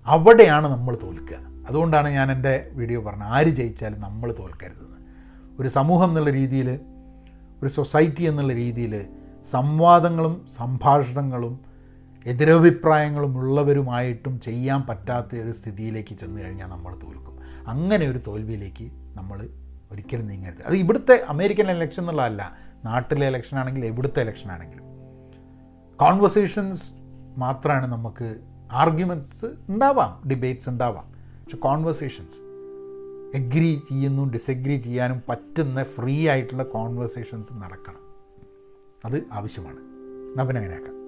അവിടെയാണ് 0.07 0.69
നമ്മൾ 0.69 0.99
തോൽക്കുക. 1.03 1.50
അതുകൊണ്ടാണ് 1.71 2.09
ഞാൻ 2.09 2.33
എന്റെ 2.33 2.71
വീഡിയോ 2.73 3.01
പറഞ്ഞത് 3.03 3.29
ആര് 3.29 3.47
ജയിച്ചാലും 3.47 4.01
നമ്മൾ 4.01 4.35
തോൽക്കരുതെന്ന്. 4.39 4.99
ഒരു 5.61 5.69
സമൂഹം 5.69 6.09
എന്നുള്ള 6.09 6.31
രീതിയിൽ 6.31 6.69
ഒരു 7.63 7.69
സൊസൈറ്റി 7.69 8.23
എന്നുള്ള 8.23 8.53
രീതിയിൽ 8.53 9.07
സംവാദങ്ങളും 9.51 10.47
സംഭാഷണങ്ങളും 10.57 11.61
എതിരഭിപ്രായങ്ങളും 12.27 13.39
ഉള്ളവരുമായിട്ടും 13.39 14.41
ചെയ്യാൻ 14.41 14.83
പറ്റാത്ത 14.83 15.41
ഒരു 15.45 15.53
സ്ഥിതിയിലേക്ക് 15.53 16.15
ചെന്ന് 16.15 16.43
കഴിഞ്ഞാൽ 16.43 16.67
നമ്മൾ 16.67 16.95
തോൽക്കും. 16.95 17.37
അങ്ങനെ 17.69 18.07
ഒരു 18.07 18.21
തോൽവിയിലേക്ക് 18.27 18.87
നമ്മൾ 19.17 19.49
ഒരിക്കലും 19.93 20.27
നീങ്ങരുത്. 20.27 20.63
അത് 20.67 20.75
ഇവിടുത്തെ 20.75 21.25
അമേരിക്കൻ 21.29 21.71
ഇലക്ഷൻ 21.71 22.03
എന്നുള്ളതല്ല 22.03 22.53
നാട്ടിലെ 22.85 23.29
ഇലക്ഷൻ 23.29 23.59
ആണെങ്കിലും 23.59 23.87
എവിടുത്തെ 23.87 24.21
ഇലക്ഷൻ 24.21 24.51
ആണെങ്കിലും. 24.53 24.85
കോൺവെർസേഷൻസ് 25.99 26.85
മാത്രമാണ് 27.37 27.87
നമുക്ക് 27.87 28.37
ആർഗ്യുമെന്റ്സ് 28.73 29.47
ഉണ്ടാവാം 29.69 30.29
ഡിബേറ്റ്സ് 30.29 30.69
ഉണ്ടാവാം. 30.69 31.20
പക്ഷെ 31.51 31.61
കോൺവെർസേഷൻസ് 31.61 32.37
എഗ്രി 33.37 33.81
ചെയ്യുന്നു 33.89 34.33
ഡിസഗ്രി 34.33 34.77
ചെയ്യാനും 34.77 35.23
പറ്റുന്ന 35.29 35.83
ഫ്രീ 35.83 36.29
ആയിട്ടുള്ള 36.29 36.63
കോൺവെർസേഷൻസ് 36.63 37.55
നടക്കണം. 37.55 37.99
അത് 39.05 39.23
ആവശ്യമാണ്. 39.33 39.77
എന്നാൽ 39.77 40.45
അങ്ങനെയാക്കാം. 40.45 41.00